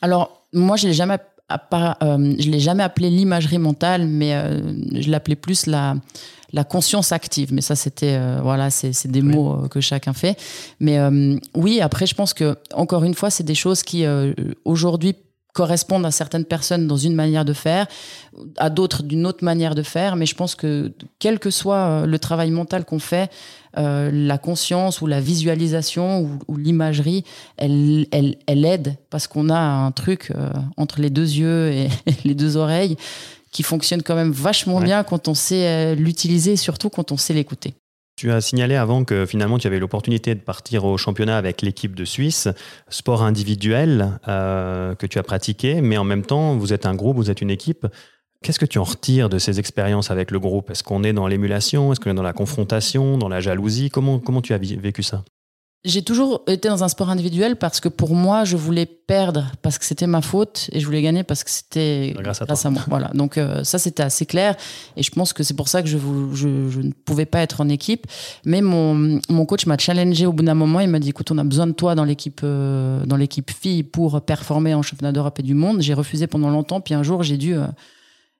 Alors, 0.00 0.46
moi, 0.52 0.76
je 0.76 0.84
ne 0.84 0.90
l'ai 0.90 0.94
jamais, 0.94 1.18
euh, 1.74 2.34
l'ai 2.38 2.60
jamais 2.60 2.82
appelé 2.82 3.10
l'imagerie 3.10 3.58
mentale, 3.58 4.06
mais 4.06 4.34
euh, 4.34 4.60
je 5.00 5.10
l'appelais 5.10 5.36
plus 5.36 5.66
la, 5.66 5.96
la 6.52 6.64
conscience 6.64 7.12
active. 7.12 7.52
Mais 7.52 7.60
ça, 7.60 7.76
c'était 7.76 8.14
euh, 8.14 8.40
voilà, 8.42 8.70
c'est 8.70 9.10
des 9.10 9.22
mots 9.22 9.68
que 9.68 9.80
chacun 9.80 10.12
fait. 10.12 10.38
Mais 10.80 10.98
oui, 11.54 11.80
après, 11.80 12.06
je 12.06 12.14
pense 12.14 12.34
que 12.34 12.56
encore 12.74 13.04
une 13.04 13.14
fois, 13.14 13.30
c'est 13.30 13.44
des 13.44 13.54
choses 13.54 13.82
qui 13.82 14.04
aujourd'hui 14.64 15.14
correspondent 15.52 16.06
à 16.06 16.10
certaines 16.10 16.44
personnes 16.44 16.86
dans 16.86 16.96
une 16.96 17.14
manière 17.14 17.44
de 17.44 17.52
faire, 17.52 17.86
à 18.56 18.70
d'autres 18.70 19.02
d'une 19.02 19.26
autre 19.26 19.44
manière 19.44 19.74
de 19.74 19.82
faire. 19.82 20.16
Mais 20.16 20.26
je 20.26 20.34
pense 20.34 20.54
que 20.54 20.92
quel 21.18 21.38
que 21.38 21.50
soit 21.50 22.06
le 22.06 22.18
travail 22.18 22.50
mental 22.50 22.84
qu'on 22.84 22.98
fait, 22.98 23.30
euh, 23.78 24.10
la 24.12 24.36
conscience 24.36 25.00
ou 25.00 25.06
la 25.06 25.20
visualisation 25.20 26.28
ou, 26.46 26.56
l'imagerie, 26.58 27.24
elle, 27.56 28.06
elle, 28.10 28.36
elle, 28.46 28.66
aide 28.66 28.96
parce 29.08 29.26
qu'on 29.26 29.48
a 29.48 29.58
un 29.58 29.90
truc 29.92 30.30
euh, 30.30 30.50
entre 30.76 31.00
les 31.00 31.08
deux 31.08 31.30
yeux 31.36 31.72
et, 31.72 31.88
les 32.24 32.34
deux 32.34 32.58
oreilles 32.58 32.96
qui 33.50 33.62
fonctionne 33.62 34.02
quand 34.02 34.14
même 34.14 34.32
vachement 34.32 34.80
bien 34.80 35.04
quand 35.04 35.26
on 35.26 35.34
sait 35.34 35.66
euh, 35.66 35.94
l'utiliser, 35.94 36.56
surtout 36.56 36.90
quand 36.90 37.12
on 37.12 37.16
sait 37.16 37.32
l'écouter. 37.32 37.74
Tu 38.22 38.30
as 38.30 38.40
signalé 38.40 38.76
avant 38.76 39.02
que 39.02 39.26
finalement 39.26 39.58
tu 39.58 39.66
avais 39.66 39.80
l'opportunité 39.80 40.36
de 40.36 40.40
partir 40.40 40.84
au 40.84 40.96
championnat 40.96 41.36
avec 41.36 41.60
l'équipe 41.60 41.96
de 41.96 42.04
Suisse, 42.04 42.46
sport 42.88 43.24
individuel 43.24 44.20
que 44.24 45.06
tu 45.06 45.18
as 45.18 45.24
pratiqué, 45.24 45.80
mais 45.80 45.96
en 45.96 46.04
même 46.04 46.24
temps 46.24 46.56
vous 46.56 46.72
êtes 46.72 46.86
un 46.86 46.94
groupe, 46.94 47.16
vous 47.16 47.32
êtes 47.32 47.40
une 47.40 47.50
équipe. 47.50 47.84
Qu'est-ce 48.40 48.60
que 48.60 48.64
tu 48.64 48.78
en 48.78 48.84
retires 48.84 49.28
de 49.28 49.38
ces 49.40 49.58
expériences 49.58 50.12
avec 50.12 50.30
le 50.30 50.38
groupe? 50.38 50.70
Est-ce 50.70 50.84
qu'on 50.84 51.02
est 51.02 51.12
dans 51.12 51.26
l'émulation? 51.26 51.90
Est-ce 51.90 51.98
qu'on 51.98 52.12
est 52.12 52.14
dans 52.14 52.22
la 52.22 52.32
confrontation, 52.32 53.18
dans 53.18 53.28
la 53.28 53.40
jalousie? 53.40 53.90
Comment, 53.90 54.20
comment 54.20 54.40
tu 54.40 54.54
as 54.54 54.58
vécu 54.58 55.02
ça? 55.02 55.24
J'ai 55.84 56.02
toujours 56.02 56.42
été 56.46 56.68
dans 56.68 56.84
un 56.84 56.88
sport 56.88 57.10
individuel 57.10 57.56
parce 57.56 57.80
que 57.80 57.88
pour 57.88 58.14
moi, 58.14 58.44
je 58.44 58.56
voulais 58.56 58.86
perdre 58.86 59.50
parce 59.62 59.78
que 59.78 59.84
c'était 59.84 60.06
ma 60.06 60.22
faute 60.22 60.70
et 60.70 60.78
je 60.78 60.86
voulais 60.86 61.02
gagner 61.02 61.24
parce 61.24 61.42
que 61.42 61.50
c'était 61.50 62.14
grâce, 62.16 62.66
à, 62.66 62.70
moi. 62.70 62.82
Voilà. 62.86 63.08
Donc 63.14 63.36
euh, 63.36 63.64
ça, 63.64 63.80
c'était 63.80 64.04
assez 64.04 64.24
clair 64.24 64.54
et 64.96 65.02
je 65.02 65.10
pense 65.10 65.32
que 65.32 65.42
c'est 65.42 65.54
pour 65.54 65.66
ça 65.66 65.82
que 65.82 65.88
je, 65.88 65.98
je, 66.34 66.48
ne 66.80 66.92
pouvais 66.92 67.26
pas 67.26 67.40
être 67.40 67.60
en 67.60 67.68
équipe. 67.68 68.06
Mais 68.44 68.60
mon, 68.60 69.20
mon 69.28 69.44
coach 69.44 69.66
m'a 69.66 69.76
challengé 69.76 70.24
au 70.24 70.32
bout 70.32 70.44
d'un 70.44 70.54
moment. 70.54 70.78
Il 70.78 70.88
m'a 70.88 71.00
dit, 71.00 71.08
écoute, 71.08 71.32
on 71.32 71.38
a 71.38 71.44
besoin 71.44 71.66
de 71.66 71.72
toi 71.72 71.96
dans 71.96 72.04
l'équipe 72.04 72.42
euh, 72.44 73.04
dans 73.04 73.16
l'équipe 73.16 73.50
fille 73.50 73.82
pour 73.82 74.20
performer 74.20 74.74
en 74.74 74.82
championnat 74.82 75.10
d'Europe 75.10 75.40
et 75.40 75.42
du 75.42 75.54
monde. 75.54 75.80
J'ai 75.80 75.94
refusé 75.94 76.28
pendant 76.28 76.50
longtemps. 76.50 76.80
Puis 76.80 76.94
un 76.94 77.02
jour, 77.02 77.24
j'ai 77.24 77.36
dû 77.36 77.54
euh, 77.54 77.66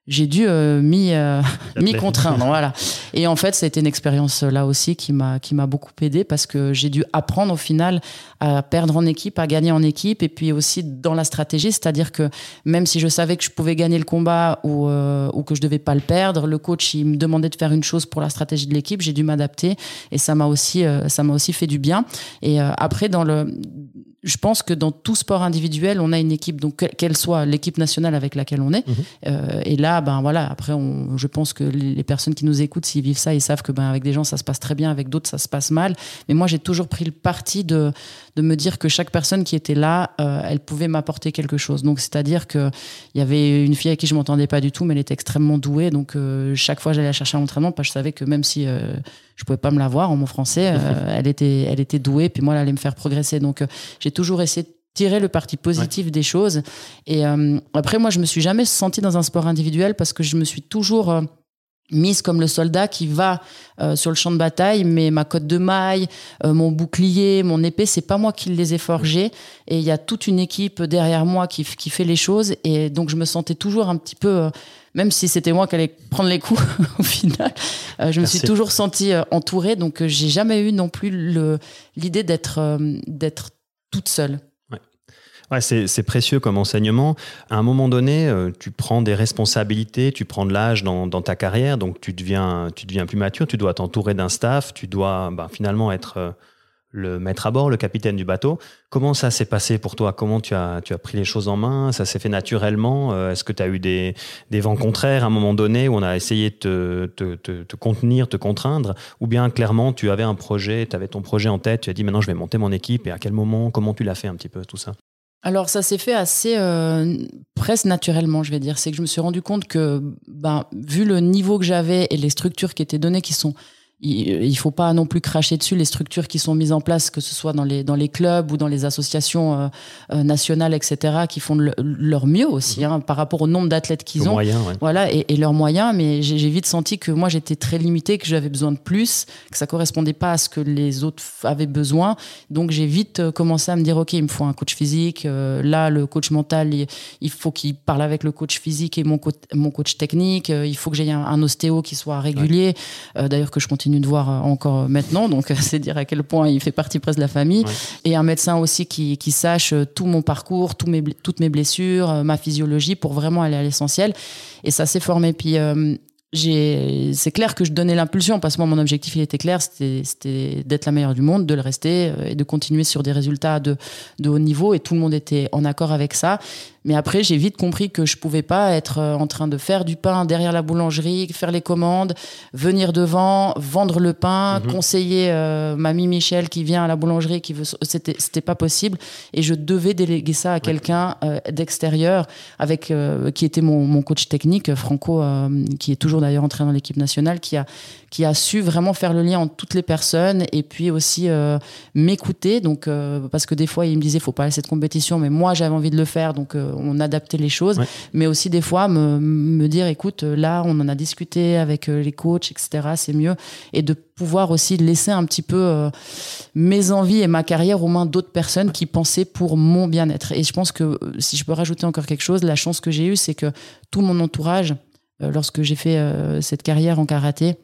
j'ai 0.05 0.27
dû 0.27 0.45
euh, 0.47 0.81
m'y 0.81 1.13
euh, 1.13 1.41
contraindre 1.99 2.45
voilà. 2.45 2.73
Et 3.13 3.25
en 3.25 3.37
fait 3.37 3.55
ça 3.55 3.65
a 3.65 3.67
été 3.67 3.79
une 3.79 3.87
expérience 3.87 4.43
euh, 4.43 4.49
là 4.49 4.65
aussi 4.65 4.97
qui 4.97 5.13
m'a 5.13 5.39
qui 5.39 5.55
m'a 5.55 5.65
beaucoup 5.65 5.91
aidé 6.01 6.25
parce 6.25 6.45
que 6.45 6.73
j'ai 6.73 6.89
dû 6.89 7.05
apprendre 7.13 7.53
au 7.53 7.57
final 7.57 8.01
à 8.41 8.63
perdre 8.63 8.97
en 8.97 9.05
équipe 9.05 9.39
à 9.39 9.47
gagner 9.47 9.71
en 9.71 9.81
équipe 9.81 10.21
et 10.21 10.27
puis 10.27 10.51
aussi 10.51 10.83
dans 10.83 11.13
la 11.13 11.23
stratégie. 11.23 11.71
C'est-à-dire 11.71 12.11
que 12.11 12.29
même 12.65 12.85
si 12.85 12.99
je 12.99 13.07
savais 13.07 13.37
que 13.37 13.43
je 13.45 13.49
pouvais 13.49 13.77
gagner 13.77 13.97
le 13.97 14.03
combat 14.03 14.59
ou 14.63 14.89
euh, 14.89 15.29
ou 15.33 15.43
que 15.43 15.55
je 15.55 15.61
devais 15.61 15.79
pas 15.79 15.95
le 15.95 16.01
perdre 16.01 16.47
le 16.47 16.57
coach 16.57 16.93
il 16.93 17.05
me 17.05 17.15
demandait 17.15 17.49
de 17.49 17.55
faire 17.55 17.71
une 17.71 17.83
chose 17.83 18.05
pour 18.05 18.19
la 18.19 18.29
stratégie 18.29 18.67
de 18.67 18.73
l'équipe. 18.73 19.01
J'ai 19.01 19.13
dû 19.13 19.23
m'adapter 19.23 19.77
et 20.11 20.17
ça 20.17 20.35
m'a 20.35 20.47
aussi 20.47 20.83
ça 21.07 21.23
m'a 21.23 21.33
aussi 21.33 21.53
fait 21.53 21.67
du 21.67 21.79
bien. 21.79 22.03
Et 22.41 22.59
après 22.59 23.07
dans 23.07 23.23
le 23.23 23.47
je 24.23 24.37
pense 24.37 24.63
que 24.63 24.73
dans 24.73 24.91
tout 24.91 25.15
sport 25.15 25.43
individuel, 25.43 25.99
on 25.99 26.13
a 26.13 26.19
une 26.19 26.31
équipe, 26.31 26.61
donc 26.61 26.77
qu'elle 26.97 27.17
soit 27.17 27.45
l'équipe 27.45 27.77
nationale 27.77 28.15
avec 28.15 28.35
laquelle 28.35 28.61
on 28.61 28.71
est. 28.71 28.87
Mhm. 28.87 28.95
Euh, 29.27 29.61
et 29.65 29.75
là, 29.75 29.99
ben 30.01 30.21
voilà, 30.21 30.49
après, 30.49 30.73
on, 30.73 31.17
je 31.17 31.27
pense 31.27 31.51
que 31.51 31.63
les 31.63 32.03
personnes 32.03 32.33
qui 32.33 32.45
nous 32.45 32.61
écoutent, 32.61 32.85
s'ils 32.85 33.03
vivent 33.03 33.17
ça, 33.17 33.33
ils 33.33 33.41
savent 33.41 33.61
que 33.61 33.71
ben 33.71 33.83
avec 33.83 34.03
des 34.03 34.13
gens 34.13 34.23
ça 34.23 34.37
se 34.37 34.43
passe 34.43 34.59
très 34.59 34.75
bien, 34.75 34.89
avec 34.89 35.09
d'autres 35.09 35.29
ça 35.29 35.37
se 35.37 35.49
passe 35.49 35.71
mal. 35.71 35.95
Mais 36.27 36.33
moi, 36.35 36.47
j'ai 36.47 36.59
toujours 36.59 36.87
pris 36.87 37.03
le 37.03 37.11
parti 37.11 37.63
de 37.63 37.91
de 38.35 38.41
me 38.41 38.55
dire 38.55 38.79
que 38.79 38.87
chaque 38.87 39.11
personne 39.11 39.43
qui 39.43 39.55
était 39.55 39.75
là, 39.75 40.11
euh, 40.19 40.41
elle 40.43 40.59
pouvait 40.59 40.87
m'apporter 40.87 41.31
quelque 41.31 41.57
chose. 41.57 41.83
Donc 41.83 41.99
c'est-à-dire 41.99 42.47
que 42.47 42.69
il 43.13 43.19
y 43.19 43.21
avait 43.21 43.63
une 43.63 43.75
fille 43.75 43.89
avec 43.89 43.99
qui 43.99 44.07
je 44.07 44.15
m'entendais 44.15 44.47
pas 44.47 44.61
du 44.61 44.71
tout, 44.71 44.85
mais 44.85 44.93
elle 44.93 44.99
était 44.99 45.13
extrêmement 45.13 45.57
douée. 45.57 45.89
Donc 45.89 46.15
euh, 46.15 46.55
chaque 46.55 46.79
fois, 46.79 46.93
j'allais 46.93 47.07
la 47.07 47.13
chercher 47.13 47.37
à 47.37 47.39
l'entraînement 47.39 47.71
parce 47.71 47.87
que 47.87 47.89
je 47.89 47.93
savais 47.93 48.11
que 48.11 48.25
même 48.25 48.43
si 48.43 48.67
je 49.35 49.43
pouvais 49.43 49.57
pas 49.57 49.71
me 49.71 49.79
la 49.79 49.87
voir 49.87 50.11
en 50.11 50.15
mon 50.15 50.25
français. 50.25 50.73
Euh, 50.73 51.07
elle 51.17 51.27
était, 51.27 51.61
elle 51.61 51.79
était 51.79 51.99
douée, 51.99 52.29
puis 52.29 52.41
moi, 52.41 52.53
elle 52.53 52.61
allait 52.61 52.71
me 52.71 52.77
faire 52.77 52.95
progresser. 52.95 53.39
Donc, 53.39 53.61
euh, 53.61 53.67
j'ai 53.99 54.11
toujours 54.11 54.41
essayé 54.41 54.65
de 54.65 54.73
tirer 54.93 55.19
le 55.19 55.27
parti 55.27 55.57
positif 55.57 56.11
des 56.11 56.21
choses. 56.21 56.61
Et 57.07 57.25
euh, 57.25 57.59
après, 57.73 57.97
moi, 57.97 58.11
je 58.11 58.19
me 58.19 58.25
suis 58.25 58.41
jamais 58.41 58.65
sentie 58.65 59.01
dans 59.01 59.17
un 59.17 59.23
sport 59.23 59.47
individuel 59.47 59.95
parce 59.95 60.13
que 60.13 60.21
je 60.21 60.37
me 60.37 60.43
suis 60.43 60.61
toujours 60.61 61.23
mise 61.93 62.21
comme 62.21 62.41
le 62.41 62.47
soldat 62.47 62.87
qui 62.87 63.07
va 63.07 63.41
euh, 63.79 63.95
sur 63.95 64.11
le 64.11 64.15
champ 64.15 64.31
de 64.31 64.37
bataille, 64.37 64.83
mais 64.83 65.11
ma 65.11 65.25
cotte 65.25 65.47
de 65.47 65.57
maille, 65.57 66.07
euh, 66.43 66.53
mon 66.53 66.71
bouclier, 66.71 67.43
mon 67.43 67.63
épée, 67.63 67.85
c'est 67.85 68.01
pas 68.01 68.17
moi 68.17 68.31
qui 68.31 68.49
les 68.49 68.73
ai 68.73 68.77
forgés. 68.77 69.31
Et 69.67 69.77
il 69.77 69.83
y 69.83 69.91
a 69.91 69.97
toute 69.97 70.27
une 70.27 70.39
équipe 70.39 70.81
derrière 70.83 71.25
moi 71.25 71.47
qui, 71.47 71.63
qui, 71.63 71.89
fait 71.89 72.03
les 72.03 72.15
choses. 72.15 72.55
Et 72.63 72.89
donc 72.89 73.09
je 73.09 73.15
me 73.15 73.25
sentais 73.25 73.55
toujours 73.55 73.89
un 73.89 73.97
petit 73.97 74.15
peu, 74.15 74.27
euh, 74.27 74.49
même 74.93 75.11
si 75.11 75.27
c'était 75.27 75.53
moi 75.53 75.67
qui 75.67 75.75
allais 75.75 75.95
prendre 76.11 76.29
les 76.29 76.39
coups 76.39 76.61
au 76.99 77.03
final, 77.03 77.53
je 78.11 78.21
me 78.21 78.25
suis 78.25 78.41
toujours 78.41 78.71
sentie 78.71 79.11
entourée. 79.31 79.75
Donc 79.75 80.05
j'ai 80.05 80.29
jamais 80.29 80.61
eu 80.61 80.71
non 80.71 80.89
plus 80.89 81.09
l'idée 81.95 82.23
d'être 82.23 82.77
d'être 83.07 83.49
toute 83.91 84.09
seule 84.09 84.39
c'est 85.59 86.03
précieux 86.03 86.39
comme 86.39 86.57
enseignement. 86.57 87.15
À 87.49 87.57
un 87.57 87.63
moment 87.63 87.89
donné, 87.89 88.27
euh, 88.27 88.51
tu 88.57 88.71
prends 88.71 89.01
des 89.01 89.15
responsabilités, 89.15 90.11
tu 90.11 90.25
prends 90.25 90.45
de 90.45 90.53
l'âge 90.53 90.83
dans, 90.83 91.21
ta 91.21 91.35
carrière, 91.35 91.77
donc 91.77 92.01
tu 92.01 92.13
deviens, 92.13 92.69
tu 92.75 92.85
deviens 92.85 93.05
plus 93.05 93.17
mature, 93.17 93.47
tu 93.47 93.57
dois 93.57 93.73
t'entourer 93.73 94.13
d'un 94.13 94.29
staff, 94.29 94.73
tu 94.73 94.87
dois 94.87 95.29
ben, 95.31 95.47
finalement 95.47 95.91
être 95.91 96.17
euh, 96.17 96.31
le 96.93 97.19
maître 97.19 97.47
à 97.47 97.51
bord, 97.51 97.69
le 97.69 97.77
capitaine 97.77 98.15
du 98.15 98.23
bateau. 98.23 98.59
Comment 98.89 99.15
ça 99.15 99.31
s'est 99.31 99.45
passé 99.45 99.79
pour 99.79 99.95
toi? 99.95 100.13
Comment 100.13 100.39
tu 100.39 100.53
as, 100.53 100.81
pris 101.01 101.17
les 101.17 101.25
choses 101.25 101.47
en 101.47 101.57
main? 101.57 101.91
Ça 101.91 102.05
s'est 102.05 102.19
fait 102.19 102.29
naturellement? 102.29 103.13
Euh, 103.13 103.31
Est-ce 103.31 103.43
que 103.43 103.51
tu 103.51 103.63
as 103.63 103.67
eu 103.67 103.79
des, 103.79 104.15
vents 104.51 104.75
contraires 104.75 105.23
à 105.23 105.27
un 105.27 105.31
moment 105.31 105.55
donné 105.55 105.89
où 105.89 105.95
on 105.95 106.03
a 106.03 106.15
essayé 106.15 106.51
de 106.51 107.11
te, 107.15 107.35
te, 107.35 107.75
contenir, 107.75 108.29
te 108.29 108.37
contraindre? 108.37 108.93
Ou 109.19 109.27
bien 109.27 109.49
clairement, 109.49 109.91
tu 109.91 110.11
avais 110.11 110.23
un 110.23 110.35
projet, 110.35 110.85
tu 110.85 110.95
avais 110.95 111.07
ton 111.07 111.21
projet 111.21 111.49
en 111.49 111.57
tête, 111.57 111.81
tu 111.81 111.89
as 111.89 111.93
dit 111.93 112.03
maintenant 112.03 112.21
je 112.21 112.27
vais 112.27 112.35
monter 112.35 112.59
mon 112.59 112.71
équipe 112.71 113.07
et 113.07 113.11
à 113.11 113.17
quel 113.17 113.33
moment? 113.33 113.71
Comment 113.71 113.95
tu 113.95 114.03
l'as 114.03 114.15
fait 114.15 114.27
un 114.27 114.35
petit 114.35 114.49
peu 114.49 114.63
tout 114.63 114.77
ça? 114.77 114.93
Alors 115.43 115.69
ça 115.69 115.81
s'est 115.81 115.97
fait 115.97 116.13
assez 116.13 116.55
euh, 116.57 117.17
presque 117.53 117.85
naturellement, 117.85 118.43
je 118.43 118.51
vais 118.51 118.59
dire. 118.59 118.77
C'est 118.77 118.91
que 118.91 118.97
je 118.97 119.01
me 119.01 119.07
suis 119.07 119.19
rendu 119.19 119.41
compte 119.41 119.65
que, 119.65 120.01
ben, 120.27 120.63
vu 120.71 121.03
le 121.03 121.19
niveau 121.19 121.59
que 121.59 121.65
j'avais 121.65 122.07
et 122.09 122.17
les 122.17 122.29
structures 122.29 122.73
qui 122.73 122.81
étaient 122.81 122.97
données, 122.97 123.21
qui 123.21 123.33
sont 123.33 123.53
il 124.05 124.57
faut 124.57 124.71
pas 124.71 124.91
non 124.91 125.05
plus 125.05 125.21
cracher 125.21 125.55
dessus 125.55 125.77
les 125.77 125.85
structures 125.85 126.27
qui 126.27 126.37
sont 126.37 126.55
mises 126.55 126.73
en 126.73 126.81
place, 126.81 127.09
que 127.09 127.21
ce 127.21 127.33
soit 127.33 127.53
dans 127.53 127.63
les, 127.63 127.85
dans 127.85 127.95
les 127.95 128.09
clubs 128.09 128.51
ou 128.51 128.57
dans 128.57 128.67
les 128.67 128.83
associations 128.83 129.57
euh, 129.57 129.67
euh, 130.11 130.23
nationales, 130.23 130.73
etc., 130.73 131.23
qui 131.29 131.39
font 131.39 131.57
leur 131.77 132.27
mieux 132.27 132.47
aussi 132.47 132.81
mhm. 132.81 132.91
hein, 132.91 132.99
par 132.99 133.15
rapport 133.15 133.41
au 133.41 133.47
nombre 133.47 133.69
d'athlètes 133.69 134.03
qu'ils 134.03 134.27
ont. 134.27 134.33
Moyens, 134.33 134.59
Voilà, 134.81 135.09
et, 135.09 135.37
leurs 135.37 135.53
moyens. 135.53 135.95
Mais 135.95 136.21
j'ai 136.21 136.49
vite 136.49 136.65
senti 136.65 136.99
que 136.99 137.11
moi, 137.11 137.29
j'étais 137.29 137.55
très 137.55 137.77
limitée, 137.77 138.17
que 138.17 138.27
j'avais 138.27 138.49
besoin 138.49 138.73
de 138.73 138.77
plus, 138.77 139.25
que 139.49 139.57
ça 139.57 139.67
correspondait 139.67 140.13
pas 140.13 140.33
à 140.33 140.37
ce 140.37 140.49
que 140.49 140.59
les 140.59 141.05
autres 141.05 141.23
avaient 141.43 141.65
besoin. 141.65 142.17
Donc, 142.49 142.71
j'ai 142.71 142.85
vite 142.85 143.21
euh, 143.21 143.31
commencé 143.31 143.71
à 143.71 143.77
me 143.77 143.83
dire, 143.83 143.95
OK, 143.95 144.11
il 144.11 144.23
me 144.23 144.27
faut 144.27 144.43
un 144.43 144.53
coach 144.53 144.75
physique. 144.75 145.25
là, 145.25 145.89
le 145.89 146.05
coach 146.07 146.29
mental, 146.29 146.73
il, 147.21 147.29
faut 147.29 147.51
qu'il 147.51 147.75
parle 147.75 148.01
avec 148.01 148.23
le 148.23 148.33
coach 148.33 148.59
physique 148.59 148.97
et 148.97 149.05
mon, 149.05 149.19
mon 149.53 149.71
coach 149.71 149.97
technique. 149.97 150.49
il 150.49 150.75
faut 150.75 150.89
que 150.91 150.97
j'aie 150.97 151.09
un, 151.09 151.41
ostéo 151.41 151.81
qui 151.81 151.95
soit 151.95 152.19
régulier. 152.19 152.73
D'ailleurs, 153.15 153.51
que 153.51 153.59
je 153.59 153.67
continue 153.67 153.92
de 153.99 154.07
voir 154.07 154.29
euh, 154.29 154.39
encore 154.39 154.89
maintenant, 154.89 155.29
donc 155.29 155.51
c'est 155.59 155.79
dire 155.79 155.97
à 155.97 156.05
quel 156.05 156.23
point 156.23 156.47
il 156.47 156.59
fait 156.59 156.71
partie 156.71 156.99
presque 156.99 157.17
de 157.17 157.23
la 157.23 157.27
famille. 157.27 157.65
Et 158.05 158.15
un 158.15 158.23
médecin 158.23 158.57
aussi 158.57 158.85
qui, 158.85 159.17
qui 159.17 159.31
sache 159.31 159.73
euh, 159.73 159.85
tout 159.85 160.05
mon 160.05 160.21
parcours, 160.21 160.75
tout 160.75 160.87
mes, 160.87 161.01
toutes 161.01 161.39
mes 161.39 161.49
blessures, 161.49 162.09
euh, 162.09 162.23
ma 162.23 162.37
physiologie 162.37 162.95
pour 162.95 163.13
vraiment 163.13 163.41
aller 163.41 163.55
à 163.55 163.63
l'essentiel. 163.63 164.13
Et 164.63 164.71
ça 164.71 164.85
s'est 164.85 164.99
formé. 164.99 165.33
Puis 165.33 165.57
c'est 166.33 167.31
clair 167.31 167.53
que 167.53 167.63
je 167.63 167.71
donnais 167.71 167.93
l'impulsion 167.93 168.39
parce 168.39 168.55
que 168.55 168.61
moi 168.61 168.67
mon 168.67 168.79
objectif 168.79 169.15
il 169.15 169.21
était 169.21 169.37
clair 169.37 169.61
c'était 169.61 170.63
d'être 170.65 170.85
la 170.85 170.91
meilleure 170.91 171.13
du 171.13 171.21
monde 171.21 171.45
de 171.45 171.53
le 171.53 171.61
rester 171.61 172.11
et 172.25 172.33
de 172.33 172.43
continuer 172.43 172.83
sur 172.83 173.03
des 173.03 173.11
résultats 173.11 173.59
de, 173.59 173.77
de 174.19 174.29
haut 174.29 174.39
niveau 174.39 174.73
et 174.73 174.79
tout 174.79 174.95
le 174.95 174.99
monde 174.99 175.13
était 175.13 175.47
en 175.51 175.63
accord 175.63 175.91
avec 175.91 176.15
ça 176.15 176.39
mais 176.85 176.95
après, 176.95 177.23
j'ai 177.23 177.37
vite 177.37 177.57
compris 177.57 177.89
que 177.89 178.05
je 178.05 178.17
pouvais 178.17 178.41
pas 178.41 178.71
être 178.71 178.97
euh, 178.97 179.15
en 179.15 179.27
train 179.27 179.47
de 179.47 179.57
faire 179.57 179.85
du 179.85 179.95
pain 179.95 180.25
derrière 180.25 180.51
la 180.51 180.61
boulangerie, 180.61 181.27
faire 181.31 181.51
les 181.51 181.61
commandes, 181.61 182.13
venir 182.53 182.91
devant, 182.91 183.53
vendre 183.55 183.99
le 183.99 184.13
pain, 184.13 184.59
mhm. 184.59 184.71
conseiller 184.71 185.31
euh, 185.31 185.75
mamie 185.75 186.07
Michel 186.07 186.49
qui 186.49 186.63
vient 186.63 186.83
à 186.83 186.87
la 186.87 186.95
boulangerie, 186.95 187.41
qui 187.41 187.53
veut. 187.53 187.63
C'était, 187.81 188.15
c'était 188.19 188.41
pas 188.41 188.55
possible. 188.55 188.97
Et 189.33 189.41
je 189.41 189.53
devais 189.53 189.93
déléguer 189.93 190.33
ça 190.33 190.53
à 190.53 190.59
quelqu'un 190.59 191.15
euh, 191.23 191.39
d'extérieur, 191.51 192.27
avec 192.59 192.91
qui 193.33 193.45
était 193.45 193.61
mon, 193.61 193.85
mon, 193.85 194.01
coach 194.01 194.27
technique, 194.27 194.73
Franco, 194.75 195.23
qui 195.79 195.91
est 195.91 195.95
toujours 195.95 196.21
d'ailleurs 196.21 196.43
entré 196.43 196.63
dans 196.63 196.71
l'équipe 196.71 196.97
nationale, 196.97 197.39
qui 197.39 197.57
a 197.57 197.65
qui 198.09 198.25
a 198.25 198.35
su 198.35 198.61
vraiment 198.61 198.93
faire 198.93 199.11
le 199.11 199.23
lien 199.23 199.39
entre 199.39 199.55
toutes 199.55 199.73
les 199.73 199.81
personnes 199.81 200.45
et 200.51 200.61
puis 200.61 200.91
aussi 200.91 201.27
m'écouter. 201.95 202.61
Donc 202.61 202.87
parce 203.31 203.45
que 203.45 203.55
des 203.55 203.67
fois, 203.67 203.85
il 203.85 203.97
me 203.97 204.01
disait, 204.01 204.19
faut 204.19 204.31
pas 204.31 204.43
aller 204.43 204.49
à 204.49 204.51
cette 204.51 204.67
compétition, 204.67 205.17
mais 205.17 205.29
moi 205.29 205.53
j'avais 205.53 205.73
envie 205.73 205.89
de 205.89 205.97
le 205.97 206.05
faire, 206.05 206.33
donc 206.33 206.55
on 206.77 206.99
adaptait 206.99 207.37
les 207.37 207.49
choses, 207.49 207.79
mais 208.13 208.27
aussi 208.27 208.49
des 208.49 208.61
fois 208.61 208.87
me, 208.87 209.19
me, 209.19 209.67
dire, 209.67 209.87
écoute, 209.87 210.23
là, 210.23 210.63
on 210.65 210.79
en 210.79 210.87
a 210.87 210.95
discuté 210.95 211.57
avec 211.57 211.89
euh, 211.89 212.01
les 212.01 212.11
coachs, 212.11 212.51
etc. 212.51 212.89
C'est 212.95 213.13
mieux, 213.13 213.35
et 213.73 213.81
de 213.81 213.93
pouvoir 213.93 214.51
aussi 214.51 214.77
laisser 214.77 215.11
un 215.11 215.25
petit 215.25 215.41
peu 215.41 215.57
euh, 215.57 215.89
mes 216.55 216.91
envies 216.91 217.21
et 217.21 217.27
ma 217.27 217.43
carrière 217.43 217.83
aux 217.83 217.87
mains 217.87 218.05
d'autres 218.05 218.31
personnes 218.31 218.71
qui 218.71 218.85
pensaient 218.85 219.25
pour 219.25 219.57
mon 219.57 219.87
bien-être. 219.87 220.31
Et 220.33 220.43
je 220.43 220.53
pense 220.53 220.71
que 220.71 220.83
euh, 220.83 220.97
si 221.19 221.37
je 221.37 221.45
peux 221.45 221.53
rajouter 221.53 221.85
encore 221.85 222.05
quelque 222.05 222.23
chose, 222.23 222.43
la 222.43 222.55
chance 222.55 222.79
que 222.79 222.91
j'ai 222.91 223.07
eue, 223.07 223.15
c'est 223.15 223.35
que 223.35 223.51
tout 223.91 224.01
mon 224.01 224.19
entourage, 224.19 224.75
lorsque 225.19 225.61
j'ai 225.61 225.75
fait 225.75 225.97
cette 226.41 226.63
carrière 226.63 226.99
en 226.99 227.05
karaté, 227.05 227.55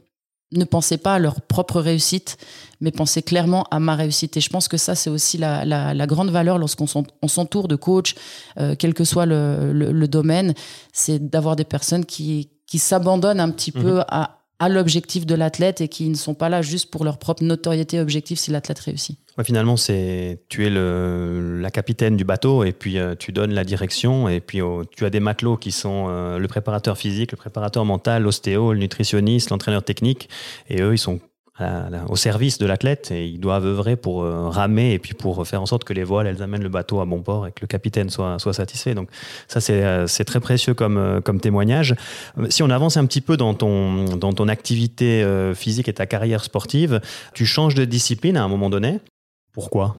ne 0.51 0.63
pensaient 0.63 0.97
pas 0.97 1.15
à 1.15 1.19
leur 1.19 1.41
propre 1.41 1.79
réussite, 1.79 2.37
mais 2.81 2.91
pensaient 2.91 3.21
clairement 3.21 3.65
à 3.71 3.79
ma 3.79 3.95
réussite. 3.95 4.35
Et 4.37 4.41
je 4.41 4.49
pense 4.49 4.67
que 4.67 4.77
ça, 4.77 4.95
c'est 4.95 5.09
aussi 5.09 5.37
la, 5.37 5.63
la, 5.65 6.07
grande 6.07 6.31
valeur 6.31 6.57
lorsqu'on 6.57 6.87
s'entoure 6.87 7.67
de 7.67 7.75
coachs, 7.75 8.15
euh, 8.59 8.75
quel 8.77 8.93
que 8.93 9.03
soit 9.03 9.25
le, 9.25 9.71
le, 9.73 10.07
domaine, 10.07 10.53
c'est 10.91 11.29
d'avoir 11.29 11.55
des 11.55 11.65
personnes 11.65 12.05
qui, 12.05 12.49
qui 12.65 12.79
s'abandonnent 12.79 13.39
un 13.39 13.51
petit 13.51 13.71
peu 13.71 13.97
mhm. 13.97 14.05
à, 14.07 14.38
à 14.59 14.67
l'objectif 14.67 15.25
de 15.25 15.35
l'athlète 15.35 15.81
et 15.81 15.87
qui 15.87 16.09
ne 16.09 16.15
sont 16.15 16.33
pas 16.33 16.49
là 16.49 16.61
juste 16.61 16.91
pour 16.91 17.05
leur 17.05 17.17
propre 17.17 17.43
notoriété 17.43 17.97
et 17.97 17.99
objectif 18.01 18.39
si 18.39 18.51
l'athlète 18.51 18.79
réussit. 18.79 19.17
finalement, 19.43 19.77
c'est 19.77 20.41
tu 20.49 20.65
es 20.65 20.69
le, 20.69 21.59
la 21.61 21.71
capitaine 21.71 22.17
du 22.17 22.25
bateau 22.25 22.65
et 22.65 22.73
puis 22.73 22.99
euh, 22.99 23.15
tu 23.17 23.31
donnes 23.31 23.53
la 23.53 23.63
direction 23.63 24.27
et 24.27 24.41
puis 24.41 24.61
oh, 24.61 24.83
tu 24.85 25.05
as 25.05 25.09
des 25.09 25.21
matelots 25.21 25.55
qui 25.55 25.71
sont 25.71 26.07
euh, 26.09 26.37
le 26.37 26.47
préparateur 26.49 26.97
physique, 26.97 27.31
le 27.31 27.37
préparateur 27.37 27.85
mental, 27.85 28.23
l'ostéo, 28.23 28.73
le 28.73 28.79
nutritionniste, 28.79 29.49
l'entraîneur 29.49 29.83
technique 29.83 30.29
et 30.69 30.81
eux, 30.81 30.93
ils 30.93 30.99
sont 30.99 31.21
au 32.07 32.15
service 32.15 32.57
de 32.57 32.65
l'athlète 32.65 33.11
et 33.11 33.27
ils 33.27 33.39
doivent 33.39 33.65
œuvrer 33.65 33.95
pour 33.95 34.23
euh, 34.23 34.49
ramer 34.49 34.93
et 34.93 34.99
puis 34.99 35.13
pour 35.13 35.45
faire 35.47 35.61
en 35.61 35.65
sorte 35.65 35.83
que 35.83 35.93
les 35.93 36.03
voiles 36.03 36.27
elles 36.27 36.41
amènent 36.41 36.63
le 36.63 36.69
bateau 36.69 37.01
à 37.01 37.05
bon 37.05 37.21
port 37.21 37.47
et 37.47 37.51
que 37.51 37.61
le 37.61 37.67
capitaine 37.67 38.09
soit, 38.09 38.39
soit 38.39 38.53
satisfait. 38.53 38.95
Donc 38.95 39.09
ça 39.47 39.59
c'est 39.59 39.83
euh, 39.83 40.05
très 40.25 40.39
précieux 40.39 40.73
comme, 40.73 40.97
euh, 40.97 41.21
comme 41.21 41.39
témoignage. 41.39 41.95
Si 42.49 42.63
on 42.63 42.69
avance 42.69 42.97
un 42.97 43.05
petit 43.05 43.21
peu 43.21 43.37
dans 43.37 43.53
ton, 43.53 44.05
dans 44.15 44.33
ton 44.33 44.47
activité 44.47 45.25
physique 45.55 45.87
et 45.87 45.93
ta 45.93 46.05
carrière 46.05 46.43
sportive, 46.43 47.01
tu 47.33 47.45
changes 47.45 47.75
de 47.75 47.85
discipline 47.85 48.37
à 48.37 48.43
un 48.43 48.47
moment 48.47 48.69
donné? 48.69 48.99
Pourquoi? 49.53 49.95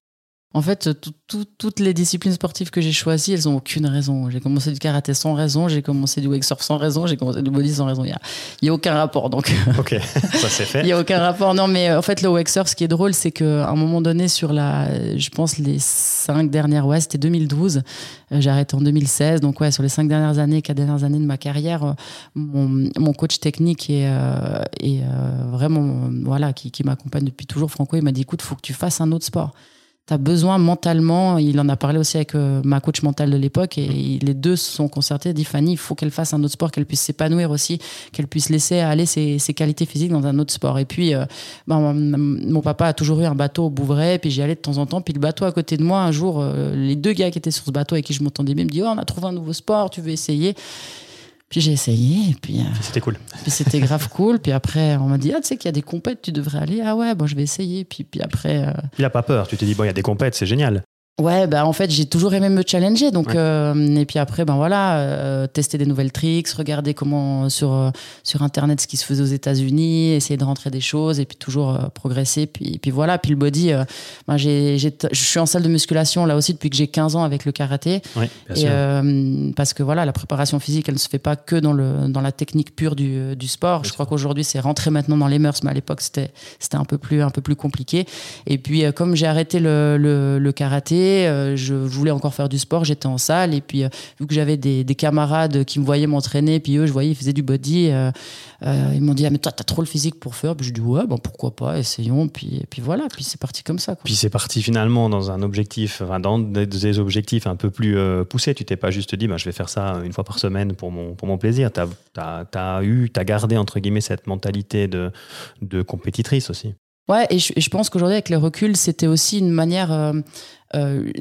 En 0.52 0.62
fait, 0.62 0.90
toutes 1.28 1.78
les 1.78 1.94
disciplines 1.94 2.32
sportives 2.32 2.70
que 2.70 2.80
j'ai 2.80 2.90
choisies, 2.90 3.34
elles 3.34 3.44
n'ont 3.44 3.58
aucune 3.58 3.86
raison. 3.86 4.28
J'ai 4.30 4.40
commencé 4.40 4.72
du 4.72 4.80
karaté 4.80 5.14
sans 5.14 5.34
raison, 5.34 5.68
j'ai 5.68 5.80
commencé 5.80 6.20
du 6.20 6.26
wake 6.26 6.42
surf 6.42 6.60
sans 6.60 6.76
raison, 6.76 7.06
j'ai 7.06 7.16
commencé 7.16 7.40
du 7.40 7.52
body 7.52 7.72
sans 7.72 7.86
raison. 7.86 8.02
Il 8.02 8.08
n'y 8.08 8.12
a, 8.12 8.20
y 8.62 8.68
a 8.68 8.74
aucun 8.74 8.94
rapport. 8.94 9.30
Donc, 9.30 9.54
ok, 9.78 9.94
ça 10.32 10.48
c'est 10.48 10.64
fait. 10.64 10.80
Il 10.80 10.86
n'y 10.86 10.92
a 10.92 10.98
aucun 10.98 11.20
rapport. 11.20 11.54
Non, 11.54 11.68
mais 11.68 11.94
en 11.94 12.02
fait, 12.02 12.20
le 12.20 12.28
wake 12.28 12.48
surf, 12.48 12.68
ce 12.68 12.74
qui 12.74 12.82
est 12.82 12.88
drôle, 12.88 13.14
c'est 13.14 13.30
qu'à 13.30 13.68
un 13.68 13.76
moment 13.76 14.00
donné, 14.00 14.26
sur 14.26 14.52
la, 14.52 14.88
je 15.16 15.30
pense, 15.30 15.56
les 15.58 15.78
cinq 15.78 16.50
dernières, 16.50 16.84
ouais, 16.84 17.00
c'était 17.00 17.18
2012, 17.18 17.82
euh, 18.32 18.40
j'ai 18.40 18.50
arrêté 18.50 18.74
en 18.74 18.80
2016. 18.80 19.40
Donc, 19.40 19.60
ouais, 19.60 19.70
sur 19.70 19.84
les 19.84 19.88
cinq 19.88 20.08
dernières 20.08 20.40
années, 20.40 20.62
quatre 20.62 20.78
dernières 20.78 21.04
années 21.04 21.20
de 21.20 21.26
ma 21.26 21.38
carrière, 21.38 21.84
euh, 21.84 21.92
mon, 22.34 23.12
coach 23.12 23.38
technique 23.38 23.88
est, 23.88 24.08
euh, 24.08 24.64
vraiment, 25.52 26.10
voilà, 26.24 26.52
qui, 26.52 26.72
qui 26.72 26.82
m'accompagne 26.82 27.24
depuis 27.24 27.46
toujours, 27.46 27.70
Franco, 27.70 27.96
il 27.96 28.02
m'a 28.02 28.10
dit 28.10 28.22
écoute, 28.22 28.40
il 28.42 28.46
faut 28.46 28.56
que 28.56 28.62
tu 28.62 28.74
fasses 28.74 29.00
un 29.00 29.12
autre 29.12 29.24
sport 29.24 29.52
tu 30.10 30.18
besoin 30.18 30.58
mentalement, 30.58 31.38
il 31.38 31.58
en 31.60 31.68
a 31.68 31.76
parlé 31.76 31.98
aussi 31.98 32.16
avec 32.16 32.34
euh, 32.34 32.60
ma 32.64 32.80
coach 32.80 33.02
mentale 33.02 33.30
de 33.30 33.36
l'époque, 33.36 33.78
et 33.78 34.18
les 34.20 34.34
deux 34.34 34.56
se 34.56 34.70
sont 34.72 34.88
concertés, 34.88 35.32
dit 35.32 35.44
Fanny, 35.44 35.72
il 35.72 35.76
faut 35.76 35.94
qu'elle 35.94 36.10
fasse 36.10 36.34
un 36.34 36.42
autre 36.42 36.54
sport, 36.54 36.70
qu'elle 36.70 36.86
puisse 36.86 37.00
s'épanouir 37.00 37.50
aussi, 37.50 37.78
qu'elle 38.12 38.26
puisse 38.26 38.48
laisser 38.48 38.80
aller 38.80 39.06
ses, 39.06 39.38
qualités 39.54 39.86
physiques 39.86 40.10
dans 40.10 40.26
un 40.26 40.38
autre 40.38 40.52
sport. 40.52 40.78
Et 40.78 40.84
puis, 40.84 41.14
euh, 41.14 41.24
ben, 41.66 41.92
mon 41.94 42.60
papa 42.60 42.86
a 42.86 42.92
toujours 42.92 43.20
eu 43.20 43.24
un 43.24 43.34
bateau 43.34 43.66
au 43.66 43.70
Bouvray, 43.70 44.18
puis 44.18 44.30
j'y 44.30 44.42
allais 44.42 44.56
de 44.56 44.60
temps 44.60 44.78
en 44.78 44.86
temps, 44.86 45.00
puis 45.00 45.14
le 45.14 45.20
bateau 45.20 45.44
à 45.44 45.52
côté 45.52 45.76
de 45.76 45.84
moi, 45.84 46.00
un 46.00 46.12
jour, 46.12 46.40
euh, 46.40 46.74
les 46.74 46.96
deux 46.96 47.12
gars 47.12 47.30
qui 47.30 47.38
étaient 47.38 47.50
sur 47.50 47.64
ce 47.64 47.70
bateau 47.70 47.94
avec 47.94 48.04
qui 48.04 48.12
je 48.12 48.22
m'entendais 48.22 48.54
bien 48.54 48.64
me 48.64 48.70
disent, 48.70 48.84
oh, 48.84 48.92
on 48.94 48.98
a 48.98 49.04
trouvé 49.04 49.28
un 49.28 49.32
nouveau 49.32 49.52
sport, 49.52 49.90
tu 49.90 50.00
veux 50.00 50.10
essayer? 50.10 50.54
Puis 51.50 51.60
j'ai 51.60 51.72
essayé, 51.72 52.30
et 52.30 52.34
puis. 52.40 52.60
c'était 52.80 53.00
cool. 53.00 53.18
Puis 53.42 53.50
c'était 53.50 53.80
grave 53.80 54.08
cool. 54.08 54.38
Puis 54.38 54.52
après, 54.52 54.96
on 54.96 55.06
m'a 55.06 55.18
dit, 55.18 55.32
ah, 55.34 55.40
tu 55.40 55.48
sais 55.48 55.56
qu'il 55.56 55.66
y 55.66 55.68
a 55.68 55.72
des 55.72 55.82
compètes, 55.82 56.22
tu 56.22 56.30
devrais 56.30 56.58
aller. 56.58 56.80
Ah 56.80 56.94
ouais, 56.94 57.14
bon, 57.14 57.26
je 57.26 57.34
vais 57.34 57.42
essayer. 57.42 57.84
Puis, 57.84 58.04
puis 58.04 58.20
après. 58.22 58.72
Il 58.98 59.04
a 59.04 59.10
pas 59.10 59.22
peur. 59.22 59.48
Tu 59.48 59.56
t'es 59.56 59.66
dit, 59.66 59.74
bon, 59.74 59.82
il 59.82 59.88
y 59.88 59.90
a 59.90 59.92
des 59.92 60.02
compètes, 60.02 60.36
c'est 60.36 60.46
génial. 60.46 60.84
Ouais, 61.20 61.46
bah 61.46 61.66
en 61.66 61.74
fait, 61.74 61.90
j'ai 61.90 62.06
toujours 62.06 62.32
aimé 62.32 62.48
me 62.48 62.62
challenger. 62.66 63.10
Donc, 63.10 63.34
euh, 63.34 63.74
et 63.96 64.06
puis 64.06 64.18
après, 64.18 64.46
ben 64.46 64.56
voilà, 64.56 65.00
euh, 65.00 65.46
tester 65.46 65.76
des 65.76 65.84
nouvelles 65.84 66.12
tricks, 66.12 66.48
regarder 66.48 66.94
comment 66.94 67.50
sur, 67.50 67.74
euh, 67.74 67.90
sur 68.24 68.42
Internet 68.42 68.80
ce 68.80 68.86
qui 68.86 68.96
se 68.96 69.04
faisait 69.04 69.22
aux 69.22 69.26
États-Unis, 69.26 70.12
essayer 70.12 70.38
de 70.38 70.44
rentrer 70.44 70.70
des 70.70 70.80
choses 70.80 71.20
et 71.20 71.26
puis 71.26 71.36
toujours 71.36 71.78
progresser. 71.94 72.46
Puis, 72.46 72.78
puis 72.80 72.90
voilà, 72.90 73.18
puis 73.18 73.30
le 73.30 73.36
body, 73.36 73.72
ben 74.26 74.36
j'ai, 74.38 74.78
je 74.78 74.88
suis 75.12 75.38
en 75.38 75.44
salle 75.44 75.62
de 75.62 75.68
musculation 75.68 76.24
là 76.24 76.36
aussi 76.36 76.54
depuis 76.54 76.70
que 76.70 76.76
j'ai 76.76 76.88
15 76.88 77.16
ans 77.16 77.22
avec 77.22 77.44
le 77.44 77.52
karaté. 77.52 78.00
Oui, 78.16 78.26
bien 78.48 78.56
sûr. 78.56 79.54
parce 79.54 79.74
que 79.74 79.82
voilà, 79.82 80.06
la 80.06 80.12
préparation 80.12 80.58
physique, 80.58 80.88
elle 80.88 80.94
ne 80.94 80.98
se 80.98 81.08
fait 81.08 81.18
pas 81.18 81.36
que 81.36 81.56
dans, 81.56 81.74
le, 81.74 82.08
dans 82.08 82.22
la 82.22 82.32
technique 82.32 82.74
pure 82.74 82.96
du, 82.96 83.36
du 83.36 83.46
sport. 83.48 83.84
je 83.84 83.92
crois 83.92 84.06
qu'aujourd'hui, 84.06 84.44
c'est 84.44 84.60
rentré 84.60 84.90
maintenant 84.90 85.18
dans 85.18 85.28
les 85.28 85.38
mœurs, 85.38 85.62
mais 85.64 85.70
à 85.70 85.74
l'époque, 85.74 86.00
c'était, 86.00 86.30
c'était 86.58 86.76
un, 86.76 86.84
peu 86.84 86.96
plus, 86.96 87.20
un 87.20 87.30
peu 87.30 87.42
plus 87.42 87.56
compliqué. 87.56 88.06
Et 88.46 88.56
puis, 88.56 88.84
comme 88.94 89.14
j'ai 89.14 89.26
arrêté 89.26 89.60
le, 89.60 89.98
le, 89.98 90.38
le 90.38 90.52
karaté, 90.52 91.09
euh, 91.26 91.56
je 91.56 91.74
voulais 91.74 92.10
encore 92.10 92.34
faire 92.34 92.48
du 92.48 92.58
sport, 92.58 92.84
j'étais 92.84 93.06
en 93.06 93.18
salle. 93.18 93.54
Et 93.54 93.60
puis, 93.60 93.84
euh, 93.84 93.88
vu 94.18 94.26
que 94.26 94.34
j'avais 94.34 94.56
des, 94.56 94.84
camarades 94.94 95.64
qui 95.64 95.80
me 95.80 95.84
voyaient 95.84 96.06
m'entraîner, 96.06 96.60
puis 96.60 96.76
eux, 96.76 96.86
je 96.86 96.92
voyais, 96.92 97.10
ils 97.10 97.14
faisaient 97.14 97.32
du 97.32 97.42
body, 97.42 97.90
euh, 97.90 98.10
ils 98.94 99.00
m'ont 99.00 99.14
dit 99.14 99.26
Ah, 99.26 99.30
mais 99.30 99.38
toi, 99.38 99.52
t'as 99.52 99.64
trop 99.64 99.82
le 99.82 99.86
physique 99.86 100.20
pour 100.20 100.34
faire. 100.34 100.56
Puis 100.56 100.66
je 100.66 100.72
dis 100.72 100.80
Ouais, 100.80 101.06
ben, 101.06 101.18
pourquoi 101.18 101.54
pas, 101.54 101.78
essayons. 101.78 102.28
Puis, 102.28 102.62
puis 102.70 102.82
voilà, 102.82 103.06
puis 103.12 103.24
c'est 103.24 103.40
parti 103.40 103.62
comme 103.62 103.78
ça. 103.78 103.96
Puis 103.96 104.14
c'est 104.14 104.30
parti 104.30 104.62
finalement 104.62 105.08
dans 105.08 105.30
un 105.30 105.42
objectif, 105.42 106.02
enfin, 106.02 106.20
dans 106.20 106.38
des, 106.38 106.98
objectifs 106.98 107.46
un 107.46 107.56
peu 107.56 107.70
plus 107.70 107.96
poussés. 108.28 108.54
Tu 108.54 108.64
t'es 108.64 108.76
pas 108.76 108.90
juste 108.90 109.14
dit 109.14 109.28
bah, 109.28 109.36
Je 109.36 109.44
vais 109.44 109.52
faire 109.52 109.68
ça 109.68 110.00
une 110.04 110.12
fois 110.12 110.24
par 110.24 110.38
semaine 110.38 110.74
pour 110.74 110.90
mon, 110.90 111.14
pour 111.14 111.28
mon 111.28 111.38
plaisir. 111.38 111.70
Tu 111.72 111.80
as, 112.20 112.46
as, 112.54 112.82
eu, 112.82 113.10
tu 113.12 113.20
as 113.20 113.24
gardé, 113.24 113.56
entre 113.56 113.80
guillemets, 113.80 114.00
cette 114.00 114.26
mentalité 114.26 114.88
de, 114.88 115.10
de 115.62 115.82
compétitrice 115.82 116.50
aussi. 116.50 116.74
Ouais, 117.10 117.26
et 117.28 117.40
je, 117.40 117.70
pense 117.70 117.90
qu'aujourd'hui, 117.90 118.14
avec 118.14 118.28
les 118.28 118.36
reculs, 118.36 118.76
c'était 118.76 119.08
aussi 119.08 119.40
une 119.40 119.50
manière. 119.50 119.90
Euh, 119.90 120.12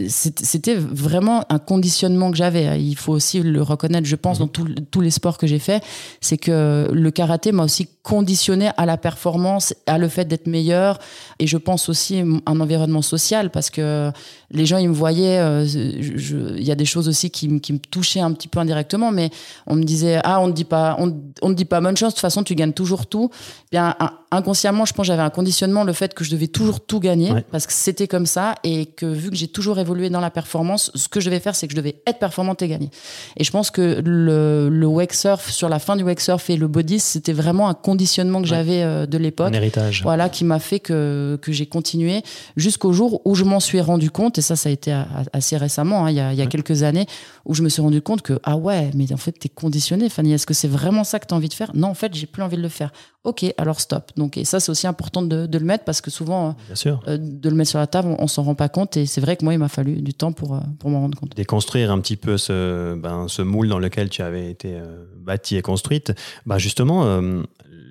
c'était 0.07 0.75
vraiment 0.75 1.43
un 1.49 1.59
conditionnement 1.59 2.29
que 2.31 2.37
j'avais. 2.37 2.81
Il 2.81 2.95
faut 2.95 3.13
aussi 3.13 3.41
le 3.41 3.61
reconnaître, 3.61 4.07
je 4.07 4.15
pense, 4.15 4.39
mhm. 4.39 4.45
dans 4.45 4.83
tous 4.91 5.01
les 5.01 5.09
sports 5.09 5.37
que 5.37 5.47
j'ai 5.47 5.59
fait, 5.59 5.83
c'est 6.21 6.37
que 6.37 6.89
le 6.91 7.11
karaté 7.11 7.51
m'a 7.51 7.63
aussi 7.63 7.89
conditionné 8.09 8.71
à 8.75 8.87
la 8.87 8.97
performance, 8.97 9.75
à 9.85 9.99
le 9.99 10.07
fait 10.07 10.25
d'être 10.25 10.47
meilleur. 10.47 10.97
Et 11.37 11.45
je 11.45 11.57
pense 11.57 11.89
aussi 11.89 12.23
un 12.47 12.59
environnement 12.59 13.03
social 13.03 13.51
parce 13.51 13.69
que 13.69 14.11
les 14.49 14.65
gens, 14.65 14.79
ils 14.79 14.89
me 14.89 14.95
voyaient. 14.95 15.37
Euh, 15.37 15.63
il 15.63 16.63
y 16.63 16.71
a 16.71 16.75
des 16.75 16.85
choses 16.85 17.07
aussi 17.07 17.29
qui, 17.29 17.47
me 17.47 17.77
touchaient 17.77 18.19
un 18.19 18.33
petit 18.33 18.47
peu 18.47 18.59
indirectement, 18.59 19.11
mais 19.11 19.29
on 19.67 19.75
me 19.75 19.83
disait 19.83 20.19
ah 20.23 20.41
on 20.41 20.47
ne 20.47 20.53
dit 20.53 20.63
pas 20.63 20.95
on, 20.97 21.15
on 21.43 21.51
dit 21.51 21.65
pas 21.65 21.81
bonne 21.81 21.95
chance. 21.95 22.13
De 22.13 22.15
toute 22.15 22.21
façon, 22.21 22.43
tu 22.43 22.55
gagnes 22.55 22.73
toujours 22.73 23.05
tout. 23.05 23.29
Bien 23.71 23.95
inconsciemment, 24.31 24.85
je 24.85 24.93
pense 24.93 25.05
j'avais 25.05 25.21
un 25.21 25.29
conditionnement 25.29 25.83
le 25.83 25.93
fait 25.93 26.13
que 26.13 26.23
je 26.23 26.31
devais 26.31 26.47
toujours 26.47 26.81
tout 26.81 26.99
gagner 26.99 27.33
parce 27.51 27.65
que 27.67 27.73
c'était 27.73 28.07
comme 28.07 28.25
ça 28.25 28.55
et 28.63 28.87
que 28.87 29.05
vu 29.05 29.29
que 29.29 29.35
j'ai 29.35 29.47
toujours 29.47 29.79
évolué 29.79 30.09
dans 30.09 30.19
la 30.19 30.31
performance. 30.31 30.91
Ce 30.95 31.07
que 31.07 31.19
je 31.19 31.29
vais 31.29 31.39
faire, 31.39 31.55
c'est 31.55 31.67
que 31.67 31.73
je 31.73 31.77
devais 31.77 32.01
être 32.07 32.17
performante 32.19 32.61
et 32.63 32.67
gagner. 32.67 32.89
Et 33.37 33.43
je 33.43 33.51
pense 33.51 33.69
que 33.69 34.01
le, 34.03 34.69
le 34.69 34.87
wake 34.87 35.13
surf, 35.13 35.49
sur 35.51 35.69
la 35.69 35.77
fin 35.77 35.95
du 35.95 36.03
wake 36.03 36.21
surf 36.21 36.49
et 36.49 36.57
le 36.57 36.67
body, 36.67 36.99
c'était 36.99 37.33
vraiment 37.33 37.69
un 37.69 37.73
conditionnement 37.73 37.98
que 38.05 38.47
j'avais 38.47 38.83
euh, 38.83 39.05
de 39.05 39.17
l'époque. 39.17 39.49
Un 39.49 39.53
héritage. 39.53 40.01
Voilà, 40.03 40.29
qui 40.29 40.43
m'a 40.45 40.59
fait 40.59 40.79
que, 40.79 41.37
que 41.41 41.51
j'ai 41.51 41.65
continué 41.65 42.21
jusqu'au 42.55 42.93
jour 42.93 43.21
où 43.25 43.35
je 43.35 43.43
m'en 43.43 43.59
suis 43.59 43.81
rendu 43.81 44.11
compte, 44.11 44.37
et 44.37 44.41
ça, 44.41 44.55
ça 44.55 44.69
a 44.69 44.71
été 44.71 44.95
assez 45.33 45.57
récemment, 45.57 46.05
hein, 46.05 46.11
il 46.11 46.15
y 46.15 46.19
a, 46.19 46.33
il 46.33 46.39
y 46.39 46.41
a 46.41 46.47
quelques 46.47 46.83
années, 46.83 47.05
où 47.45 47.53
je 47.53 47.63
me 47.63 47.69
suis 47.69 47.81
rendu 47.81 48.01
compte 48.01 48.21
que, 48.21 48.39
ah 48.43 48.57
ouais, 48.57 48.91
mais 48.95 49.11
en 49.13 49.17
fait, 49.17 49.31
t'es 49.33 49.49
conditionné, 49.49 50.09
Fanny. 50.09 50.33
Est-ce 50.33 50.45
que 50.45 50.53
c'est 50.53 50.67
vraiment 50.67 51.03
ça 51.03 51.19
que 51.19 51.25
t'as 51.25 51.35
envie 51.35 51.49
de 51.49 51.53
faire? 51.53 51.71
Non, 51.73 51.89
en 51.89 51.93
fait, 51.93 52.13
j'ai 52.13 52.27
plus 52.27 52.43
envie 52.43 52.57
de 52.57 52.61
le 52.61 52.69
faire. 52.69 52.91
Ok, 53.25 53.45
alors 53.57 53.81
stop. 53.81 54.11
Donc, 54.15 54.37
et 54.37 54.45
ça, 54.45 54.61
c'est 54.61 54.71
aussi 54.71 54.87
important 54.87 55.21
de, 55.21 55.45
de, 55.45 55.57
le 55.57 55.65
mettre 55.65 55.83
parce 55.83 55.99
que 55.99 56.09
souvent, 56.09 56.55
Bien 56.67 56.75
sûr. 56.75 57.01
Euh, 57.07 57.17
de 57.19 57.49
le 57.49 57.55
mettre 57.55 57.69
sur 57.69 57.79
la 57.79 57.87
table, 57.87 58.07
on, 58.07 58.23
on 58.23 58.27
s'en 58.27 58.43
rend 58.43 58.55
pas 58.55 58.69
compte. 58.69 58.95
Et 58.95 59.05
c'est 59.05 59.19
vrai 59.19 59.35
que 59.35 59.43
moi, 59.43 59.53
il 59.53 59.59
m'a 59.59 59.67
fallu 59.67 60.01
du 60.01 60.13
temps 60.13 60.31
pour, 60.31 60.55
euh, 60.55 60.59
pour 60.79 60.89
m'en 60.89 61.01
rendre 61.01 61.17
compte. 61.17 61.35
Déconstruire 61.35 61.91
un 61.91 61.99
petit 61.99 62.15
peu 62.15 62.37
ce, 62.37 62.95
ben, 62.95 63.27
ce 63.27 63.41
moule 63.41 63.67
dans 63.67 63.79
lequel 63.79 64.09
tu 64.09 64.21
avais 64.21 64.49
été 64.49 64.75
euh, 64.75 65.05
bâti 65.17 65.57
et 65.57 65.61
construite. 65.61 66.13
Ben 66.45 66.57
justement, 66.57 67.03
euh, 67.05 67.43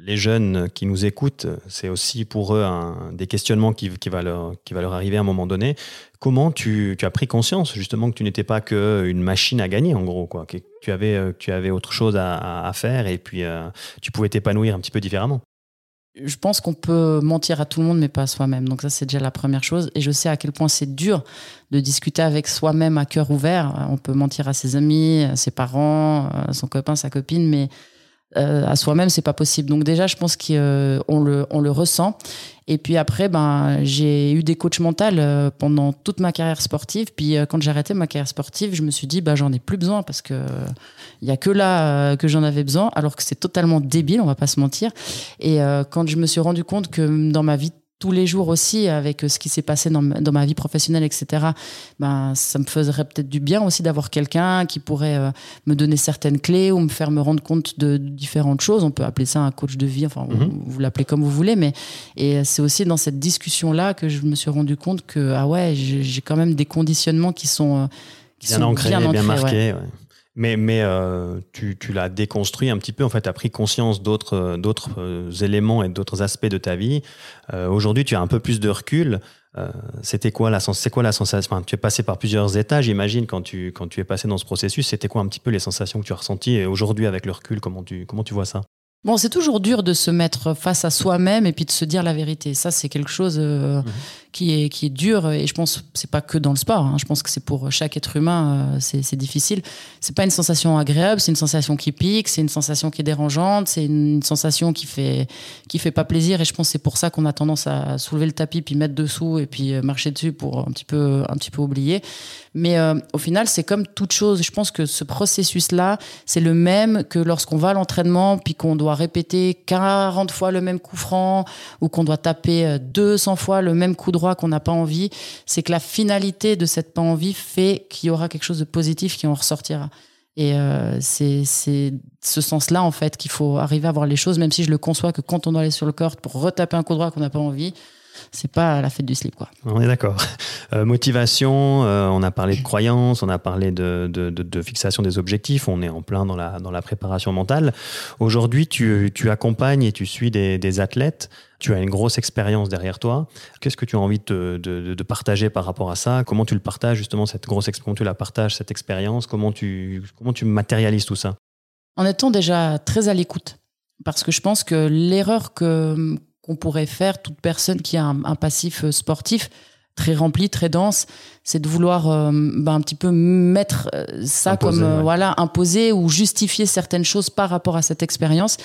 les 0.08 0.16
jeunes 0.16 0.70
qui 0.70 0.86
nous 0.86 1.04
écoutent, 1.04 1.46
c'est 1.68 1.90
aussi 1.90 2.24
pour 2.24 2.54
eux 2.54 2.62
un, 2.62 3.12
des 3.12 3.26
questionnements 3.26 3.74
qui, 3.74 3.90
va 4.08 4.22
leur, 4.22 4.56
arriver 4.94 5.18
à 5.18 5.20
un 5.20 5.22
moment 5.22 5.46
donné. 5.46 5.76
Comment 6.18 6.50
tu, 6.50 6.96
as 7.02 7.10
pris 7.10 7.26
conscience 7.26 7.74
justement 7.74 8.10
que 8.10 8.16
tu 8.16 8.24
n'étais 8.24 8.42
pas 8.42 8.62
qu'une 8.62 9.20
machine 9.20 9.60
à 9.60 9.68
gagner 9.68 9.94
en 9.94 10.02
gros, 10.02 10.26
quoi, 10.26 10.46
que 10.46 10.56
tu 10.80 10.90
avais, 10.90 11.34
avais 11.48 11.70
autre 11.70 11.92
chose 11.92 12.16
à, 12.16 12.70
faire 12.72 13.06
et 13.06 13.18
puis 13.18 13.42
tu 14.00 14.10
pouvais 14.10 14.30
t'épanouir 14.30 14.74
un 14.74 14.80
petit 14.80 14.90
peu 14.90 15.00
différemment? 15.00 15.42
Je 16.24 16.36
pense 16.36 16.62
qu'on 16.62 16.72
peut 16.72 17.20
mentir 17.22 17.60
à 17.60 17.66
tout 17.66 17.80
le 17.80 17.86
monde, 17.86 17.98
mais 17.98 18.08
pas 18.08 18.22
à 18.22 18.26
soi-même. 18.26 18.66
Donc 18.66 18.80
ça, 18.80 18.88
c'est 18.88 19.04
déjà 19.04 19.20
la 19.20 19.30
première 19.30 19.62
chose. 19.62 19.90
Et 19.94 20.00
je 20.00 20.10
sais 20.10 20.30
à 20.30 20.38
quel 20.38 20.52
point 20.52 20.68
c'est 20.68 20.96
dur 20.96 21.22
de 21.70 21.80
discuter 21.80 22.22
avec 22.22 22.48
soi-même 22.48 22.96
à 22.96 23.04
cœur 23.04 23.30
ouvert. 23.30 23.86
On 23.90 23.98
peut 23.98 24.14
mentir 24.14 24.48
à 24.48 24.54
ses 24.54 24.74
amis, 24.74 25.24
à 25.24 25.36
ses 25.36 25.50
parents, 25.50 26.28
à 26.28 26.54
son 26.54 26.66
copain, 26.66 26.96
sa 26.96 27.10
copine, 27.10 27.46
mais 27.46 27.68
euh, 28.36 28.66
à 28.66 28.76
soi-même, 28.76 29.08
c'est 29.08 29.22
pas 29.22 29.32
possible. 29.32 29.70
Donc 29.70 29.84
déjà, 29.84 30.06
je 30.06 30.16
pense 30.16 30.36
qu'on 30.36 30.54
le, 30.54 31.46
on 31.50 31.60
le 31.60 31.70
ressent. 31.70 32.18
Et 32.66 32.76
puis 32.76 32.98
après, 32.98 33.30
ben, 33.30 33.78
j'ai 33.82 34.32
eu 34.32 34.42
des 34.42 34.54
coachs 34.54 34.80
mentaux 34.80 35.04
euh, 35.04 35.50
pendant 35.56 35.94
toute 35.94 36.20
ma 36.20 36.32
carrière 36.32 36.60
sportive. 36.60 37.08
Puis 37.16 37.36
euh, 37.38 37.46
quand 37.46 37.62
j'ai 37.62 37.70
arrêté 37.70 37.94
ma 37.94 38.06
carrière 38.06 38.28
sportive, 38.28 38.74
je 38.74 38.82
me 38.82 38.90
suis 38.90 39.06
dit, 39.06 39.22
ben, 39.22 39.34
j'en 39.34 39.50
ai 39.52 39.58
plus 39.58 39.78
besoin 39.78 40.02
parce 40.02 40.20
que 40.20 40.34
il 41.22 41.28
y 41.28 41.30
a 41.30 41.38
que 41.38 41.50
là 41.50 42.16
que 42.16 42.28
j'en 42.28 42.42
avais 42.42 42.64
besoin, 42.64 42.90
alors 42.94 43.16
que 43.16 43.22
c'est 43.22 43.40
totalement 43.40 43.80
débile, 43.80 44.20
on 44.20 44.26
va 44.26 44.34
pas 44.34 44.46
se 44.46 44.60
mentir. 44.60 44.90
Et 45.40 45.58
quand 45.90 46.06
je 46.06 46.16
me 46.16 46.26
suis 46.26 46.40
rendu 46.40 46.62
compte 46.64 46.88
que 46.88 47.30
dans 47.32 47.42
ma 47.42 47.56
vie 47.56 47.72
tous 47.98 48.12
les 48.12 48.26
jours 48.26 48.48
aussi 48.48 48.88
avec 48.88 49.24
euh, 49.24 49.28
ce 49.28 49.38
qui 49.38 49.48
s'est 49.48 49.62
passé 49.62 49.90
dans, 49.90 50.02
dans, 50.02 50.32
ma 50.32 50.46
vie 50.46 50.54
professionnelle, 50.54 51.02
etc. 51.02 51.48
Ben, 51.98 52.32
ça 52.34 52.58
me 52.58 52.64
ferait 52.64 53.04
peut-être 53.04 53.28
du 53.28 53.40
bien 53.40 53.62
aussi 53.62 53.82
d'avoir 53.82 54.10
quelqu'un 54.10 54.66
qui 54.66 54.78
pourrait 54.78 55.16
euh, 55.16 55.30
me 55.66 55.74
donner 55.74 55.96
certaines 55.96 56.38
clés 56.38 56.70
ou 56.70 56.78
me 56.78 56.88
faire 56.88 57.10
me 57.10 57.20
rendre 57.20 57.42
compte 57.42 57.78
de, 57.78 57.96
différentes 57.96 58.60
choses. 58.60 58.84
On 58.84 58.92
peut 58.92 59.04
appeler 59.04 59.26
ça 59.26 59.40
un 59.40 59.50
coach 59.50 59.76
de 59.76 59.86
vie, 59.86 60.06
enfin, 60.06 60.26
mhm. 60.30 60.62
vous, 60.66 60.78
l'appelez 60.78 61.04
comme 61.04 61.22
vous 61.22 61.30
voulez, 61.30 61.56
mais 61.56 61.72
et 62.16 62.44
c'est 62.44 62.62
aussi 62.62 62.84
dans 62.84 62.96
cette 62.96 63.18
discussion-là 63.18 63.94
que 63.94 64.08
je 64.08 64.22
me 64.22 64.36
suis 64.36 64.50
rendu 64.50 64.76
compte 64.76 65.04
que, 65.04 65.32
ah 65.32 65.46
ouais, 65.46 65.74
j'ai 65.74 66.20
quand 66.20 66.36
même 66.36 66.54
des 66.54 66.66
conditionnements 66.66 67.32
qui 67.32 67.48
sont, 67.48 67.76
euh, 67.76 67.86
qui 68.38 68.48
bien 68.48 68.58
sont 68.58 68.62
ancrés, 68.64 68.90
bien, 68.90 69.10
bien 69.10 69.22
marqués. 69.22 69.72
Ouais. 69.72 70.07
Mais, 70.38 70.56
mais 70.56 70.82
euh, 70.82 71.40
tu, 71.52 71.76
tu 71.76 71.92
l'as 71.92 72.08
déconstruit 72.08 72.70
un 72.70 72.78
petit 72.78 72.92
peu, 72.92 73.02
en 73.02 73.08
fait, 73.08 73.22
tu 73.22 73.28
as 73.28 73.32
pris 73.32 73.50
conscience 73.50 74.04
d'autres, 74.04 74.34
euh, 74.34 74.56
d'autres 74.56 74.90
euh, 74.96 75.32
éléments 75.32 75.82
et 75.82 75.88
d'autres 75.88 76.22
aspects 76.22 76.46
de 76.46 76.58
ta 76.58 76.76
vie. 76.76 77.02
aujourd'hui, 77.52 78.04
tu 78.04 78.14
as 78.14 78.20
un 78.20 78.28
peu 78.28 78.38
plus 78.38 78.60
de 78.60 78.68
recul. 78.68 79.20
c'était 80.02 80.30
quoi 80.30 80.50
la, 80.50 80.60
c'est 80.60 80.90
quoi 80.90 81.02
la 81.02 81.10
sensation? 81.10 81.60
Tu 81.62 81.74
es 81.74 81.78
passé 81.78 82.04
par 82.04 82.18
plusieurs 82.18 82.56
états, 82.56 82.80
j'imagine, 82.80 83.26
quand 83.26 83.42
tu, 83.42 83.72
quand 83.72 83.88
tu 83.88 83.98
es 84.00 84.04
passé 84.04 84.28
dans 84.28 84.38
ce 84.38 84.44
processus. 84.44 84.86
C'était 84.86 85.08
quoi 85.08 85.22
un 85.22 85.26
petit 85.26 85.40
peu 85.40 85.50
les 85.50 85.58
sensations 85.58 86.00
que 86.00 86.06
tu 86.06 86.12
as 86.12 86.16
ressenties 86.16 86.54
Et 86.54 86.66
aujourd'hui, 86.66 87.06
avec 87.06 87.26
le 87.26 87.32
recul, 87.32 87.60
comment 87.60 87.82
tu, 87.82 88.06
comment 88.06 88.22
tu 88.22 88.34
vois 88.34 88.44
ça? 88.44 88.60
Bon, 89.04 89.16
c'est 89.16 89.30
toujours 89.30 89.60
dur 89.60 89.82
de 89.82 89.92
se 89.92 90.10
mettre 90.10 90.54
face 90.54 90.84
à 90.84 90.90
soi-même 90.90 91.46
et 91.46 91.52
puis 91.52 91.64
de 91.64 91.70
se 91.70 91.84
dire 91.84 92.02
la 92.02 92.12
vérité. 92.12 92.54
Ça, 92.54 92.70
c'est 92.70 92.88
quelque 92.88 93.10
chose 93.10 93.38
mhm 93.38 93.84
qui 94.32 94.64
est, 94.64 94.68
qui 94.68 94.86
est 94.86 94.90
dur 94.90 95.30
et 95.30 95.46
je 95.46 95.54
pense 95.54 95.84
c'est 95.94 96.10
pas 96.10 96.20
que 96.20 96.36
dans 96.36 96.50
le 96.50 96.56
sport 96.56 96.84
hein. 96.84 96.96
je 96.98 97.06
pense 97.06 97.22
que 97.22 97.30
c'est 97.30 97.44
pour 97.44 97.72
chaque 97.72 97.96
être 97.96 98.16
humain 98.16 98.68
euh, 98.74 98.76
c'est 98.80 99.16
difficile 99.16 99.62
c'est 100.00 100.14
pas 100.14 100.24
une 100.24 100.30
sensation 100.30 100.76
agréable 100.76 101.20
c'est 101.20 101.32
une 101.32 101.36
sensation 101.36 101.76
qui 101.76 101.92
pique 101.92 102.28
c'est 102.28 102.42
une 102.42 102.48
sensation 102.48 102.90
qui 102.90 103.00
est 103.00 103.04
dérangeante 103.04 103.68
c'est 103.68 103.84
une, 103.84 104.22
sensation 104.22 104.72
qui 104.72 104.86
fait 104.86 105.28
qui 105.68 105.78
fait 105.78 105.90
pas 105.90 106.04
plaisir 106.04 106.40
et 106.40 106.44
je 106.44 106.52
pense 106.52 106.68
c'est 106.68 106.78
pour 106.78 106.98
ça 106.98 107.08
qu'on 107.08 107.24
a 107.24 107.32
tendance 107.32 107.66
à 107.66 107.96
soulever 107.98 108.26
le 108.26 108.32
tapis 108.32 108.62
puis 108.62 108.74
mettre 108.74 108.94
dessous 108.94 109.38
et 109.38 109.46
puis 109.46 109.72
euh, 109.72 109.82
marcher 109.82 110.10
dessus 110.10 110.32
pour 110.32 110.60
un 110.60 110.72
petit 110.72 110.84
peu 110.84 111.24
un 111.28 111.34
petit 111.36 111.50
peu 111.50 111.62
oublier 111.62 112.02
mais 112.54 112.78
euh, 112.78 112.94
au 113.14 113.18
final 113.18 113.48
c'est 113.48 113.64
comme 113.64 113.86
toute 113.86 114.12
chose 114.12 114.42
je 114.42 114.50
pense 114.50 114.70
que 114.70 114.84
ce 114.86 115.04
processus 115.04 115.72
là 115.72 115.98
c'est 116.26 116.40
le 116.40 116.52
même 116.52 117.04
que 117.04 117.18
lorsqu'on 117.18 117.56
va 117.56 117.70
à 117.70 117.74
l'entraînement 117.74 118.38
puis 118.38 118.54
qu'on 118.54 118.76
doit 118.76 118.87
répéter 118.94 119.54
40 119.66 120.30
fois 120.30 120.50
le 120.50 120.60
même 120.60 120.80
coup 120.80 120.96
franc 120.96 121.44
ou 121.80 121.88
qu'on 121.88 122.04
doit 122.04 122.16
taper 122.16 122.78
200 122.80 123.36
fois 123.36 123.62
le 123.62 123.74
même 123.74 123.96
coup 123.96 124.12
droit 124.12 124.34
qu'on 124.34 124.48
n'a 124.48 124.60
pas 124.60 124.72
envie, 124.72 125.10
c'est 125.46 125.62
que 125.62 125.72
la 125.72 125.80
finalité 125.80 126.56
de 126.56 126.66
cette 126.66 126.94
pas 126.94 127.02
envie 127.02 127.34
fait 127.34 127.86
qu'il 127.90 128.08
y 128.08 128.10
aura 128.10 128.28
quelque 128.28 128.44
chose 128.44 128.58
de 128.58 128.64
positif 128.64 129.16
qui 129.16 129.26
en 129.26 129.34
ressortira. 129.34 129.90
Et 130.36 130.54
euh, 130.54 130.98
c'est 131.00 131.42
ce 131.44 132.40
sens-là, 132.40 132.84
en 132.84 132.92
fait, 132.92 133.16
qu'il 133.16 133.30
faut 133.30 133.58
arriver 133.58 133.88
à 133.88 133.92
voir 133.92 134.06
les 134.06 134.14
choses, 134.14 134.38
même 134.38 134.52
si 134.52 134.62
je 134.62 134.70
le 134.70 134.78
conçois 134.78 135.12
que 135.12 135.20
quand 135.20 135.48
on 135.48 135.52
doit 135.52 135.62
aller 135.62 135.72
sur 135.72 135.84
le 135.84 135.90
corps 135.92 136.16
pour 136.16 136.32
retaper 136.40 136.76
un 136.76 136.84
coup 136.84 136.94
droit 136.94 137.10
qu'on 137.10 137.18
n'a 137.20 137.28
pas 137.28 137.40
envie, 137.40 137.74
c'est 138.32 138.50
pas 138.50 138.80
la 138.80 138.90
fête 138.90 139.06
du 139.06 139.14
slip. 139.14 139.34
Quoi. 139.34 139.48
On 139.64 139.80
est 139.80 139.86
d'accord. 139.86 140.16
Euh, 140.74 140.84
motivation, 140.84 141.84
euh, 141.84 142.08
on 142.08 142.22
a 142.22 142.30
parlé 142.30 142.54
de 142.54 142.62
croyance, 142.62 143.22
on 143.22 143.30
a 143.30 143.38
parlé 143.38 143.70
de, 143.70 144.06
de, 144.12 144.28
de, 144.28 144.62
fixation 144.62 145.02
des 145.02 145.16
objectifs, 145.16 145.66
on 145.66 145.80
est 145.80 145.88
en 145.88 146.02
plein 146.02 146.26
dans 146.26 146.36
la, 146.36 146.58
dans 146.58 146.70
la 146.70 146.82
préparation 146.82 147.32
mentale. 147.32 147.72
Aujourd'hui, 148.20 148.66
tu, 148.66 149.10
tu, 149.14 149.30
accompagnes 149.30 149.82
et 149.82 149.92
tu 149.92 150.04
suis 150.04 150.30
des, 150.30 150.58
des, 150.58 150.80
athlètes. 150.80 151.30
Tu 151.58 151.72
as 151.72 151.80
une 151.80 151.88
grosse 151.88 152.18
expérience 152.18 152.68
derrière 152.68 152.98
toi. 152.98 153.28
Qu'est-ce 153.62 153.78
que 153.78 153.86
tu 153.86 153.96
as 153.96 153.98
envie 153.98 154.20
de, 154.26 154.60
de, 154.62 155.02
partager 155.02 155.48
par 155.48 155.64
rapport 155.64 155.90
à 155.90 155.96
ça? 155.96 156.22
Comment 156.26 156.44
tu 156.44 156.52
le 156.52 156.60
partages 156.60 156.98
justement 156.98 157.24
cette 157.24 157.46
grosse 157.46 157.70
comment 157.82 157.94
tu 157.94 158.04
la 158.04 158.14
partages 158.14 158.54
cette 158.54 158.70
expérience? 158.70 159.26
Comment 159.26 159.52
tu 159.52 160.02
comment 160.18 160.34
tu 160.34 160.44
matérialises 160.44 161.06
tout 161.06 161.16
ça? 161.16 161.36
En 161.96 162.04
étant 162.04 162.30
déjà 162.30 162.78
très 162.78 163.08
à 163.08 163.14
l'écoute, 163.14 163.58
parce 164.04 164.22
que 164.22 164.32
je 164.32 164.40
pense 164.40 164.64
que 164.64 164.86
l'erreur 164.86 165.54
que 165.54 166.18
qu'on 166.48 166.56
pourrait 166.56 166.86
faire 166.86 167.20
toute 167.20 167.40
personne 167.40 167.82
qui 167.82 167.98
a 167.98 168.06
un, 168.06 168.34
passif 168.34 168.88
sportif 168.90 169.50
très 169.94 170.14
rempli, 170.14 170.48
très 170.48 170.68
dense, 170.68 171.06
c'est 171.44 171.58
de 171.58 171.68
vouloir 171.68 172.08
euh, 172.08 172.30
ben, 172.32 172.74
un 172.74 172.80
petit 172.80 172.94
peu 172.94 173.10
mettre 173.10 173.90
euh, 173.94 174.04
ça 174.24 174.56
comme 174.56 174.82
euh, 174.82 175.02
voilà 175.02 175.34
imposer 175.38 175.92
ou 175.92 176.08
justifier 176.08 176.66
certaines 176.66 177.04
choses 177.04 177.30
par 177.30 177.50
rapport 177.50 177.76
à 177.76 177.82
cette 177.82 178.02
expérience. 178.02 178.58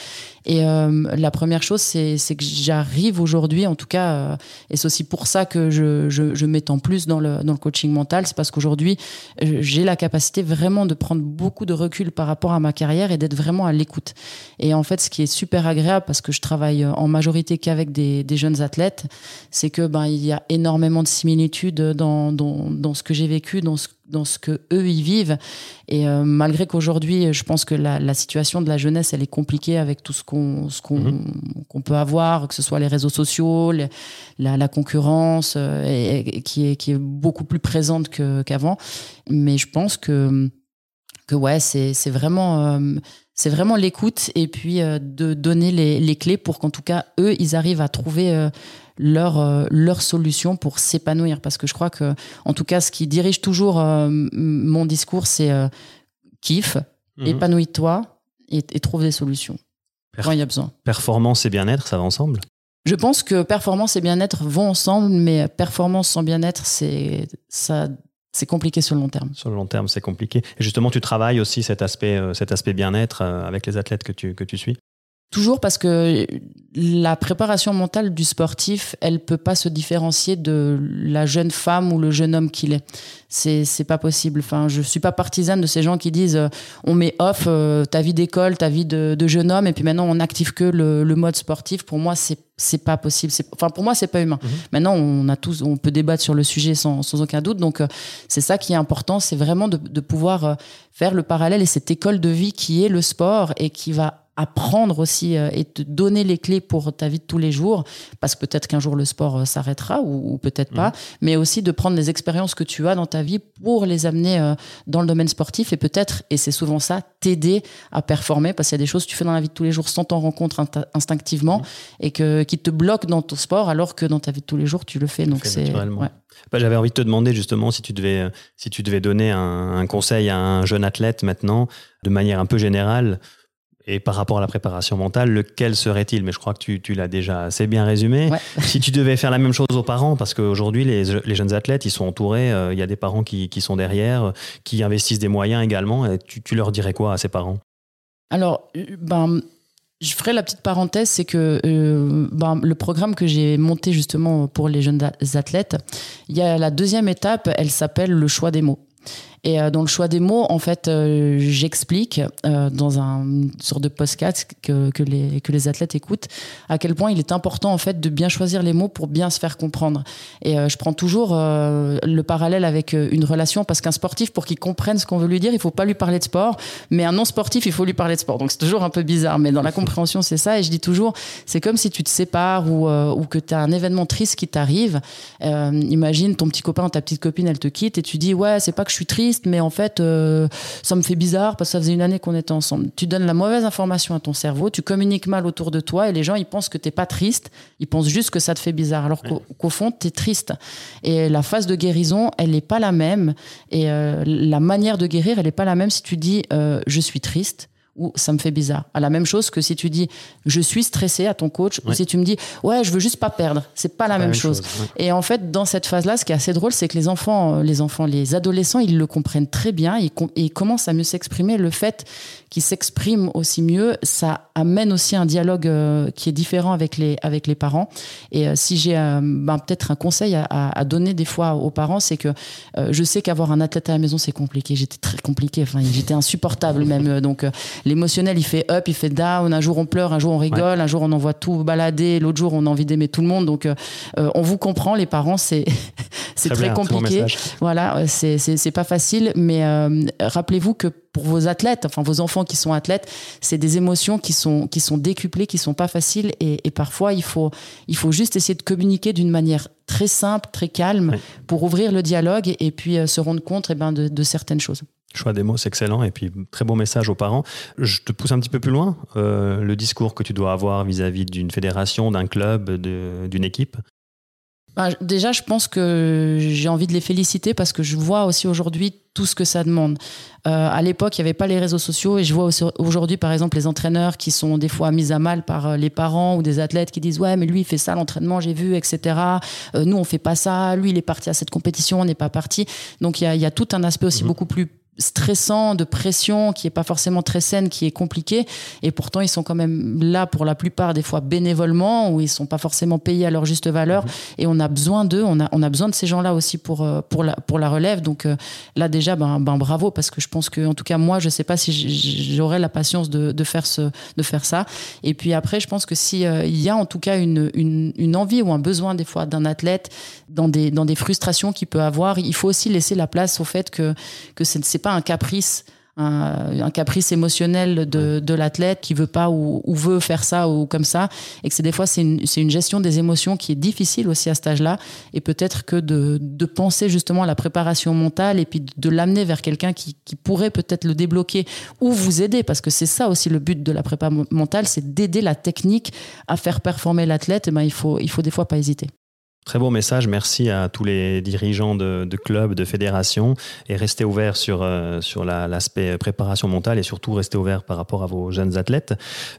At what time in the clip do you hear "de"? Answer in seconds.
10.85-10.93, 11.65-11.73, 21.03-21.07, 28.61-28.67, 44.79-45.33, 80.35-80.77, 85.59-85.65, 88.85-89.15, 89.17-89.27, 99.67-99.77, 99.77-99.99, 102.19-102.29, 107.19-107.23, 111.61-111.71, 119.49-119.53, 124.41-124.45, 126.89-126.93, 132.03-132.09, 163.81-163.89, 167.99-168.09, 176.19-176.23, 178.15-178.19, 195.71-195.79, 201.67-201.75, 204.97-205.07, 258.55-258.63, 263.91-264.07, 264.07-264.23, 276.87-276.93, 295.75-295.83, 305.89-305.95, 313.09-313.31, 313.31-313.43, 314.17-314.23, 327.87-328.19, 328.19-328.33, 335.75-336.17, 336.19-336.45, 338.75-338.89, 343.61-343.71, 351.75-352.17, 352.55-352.63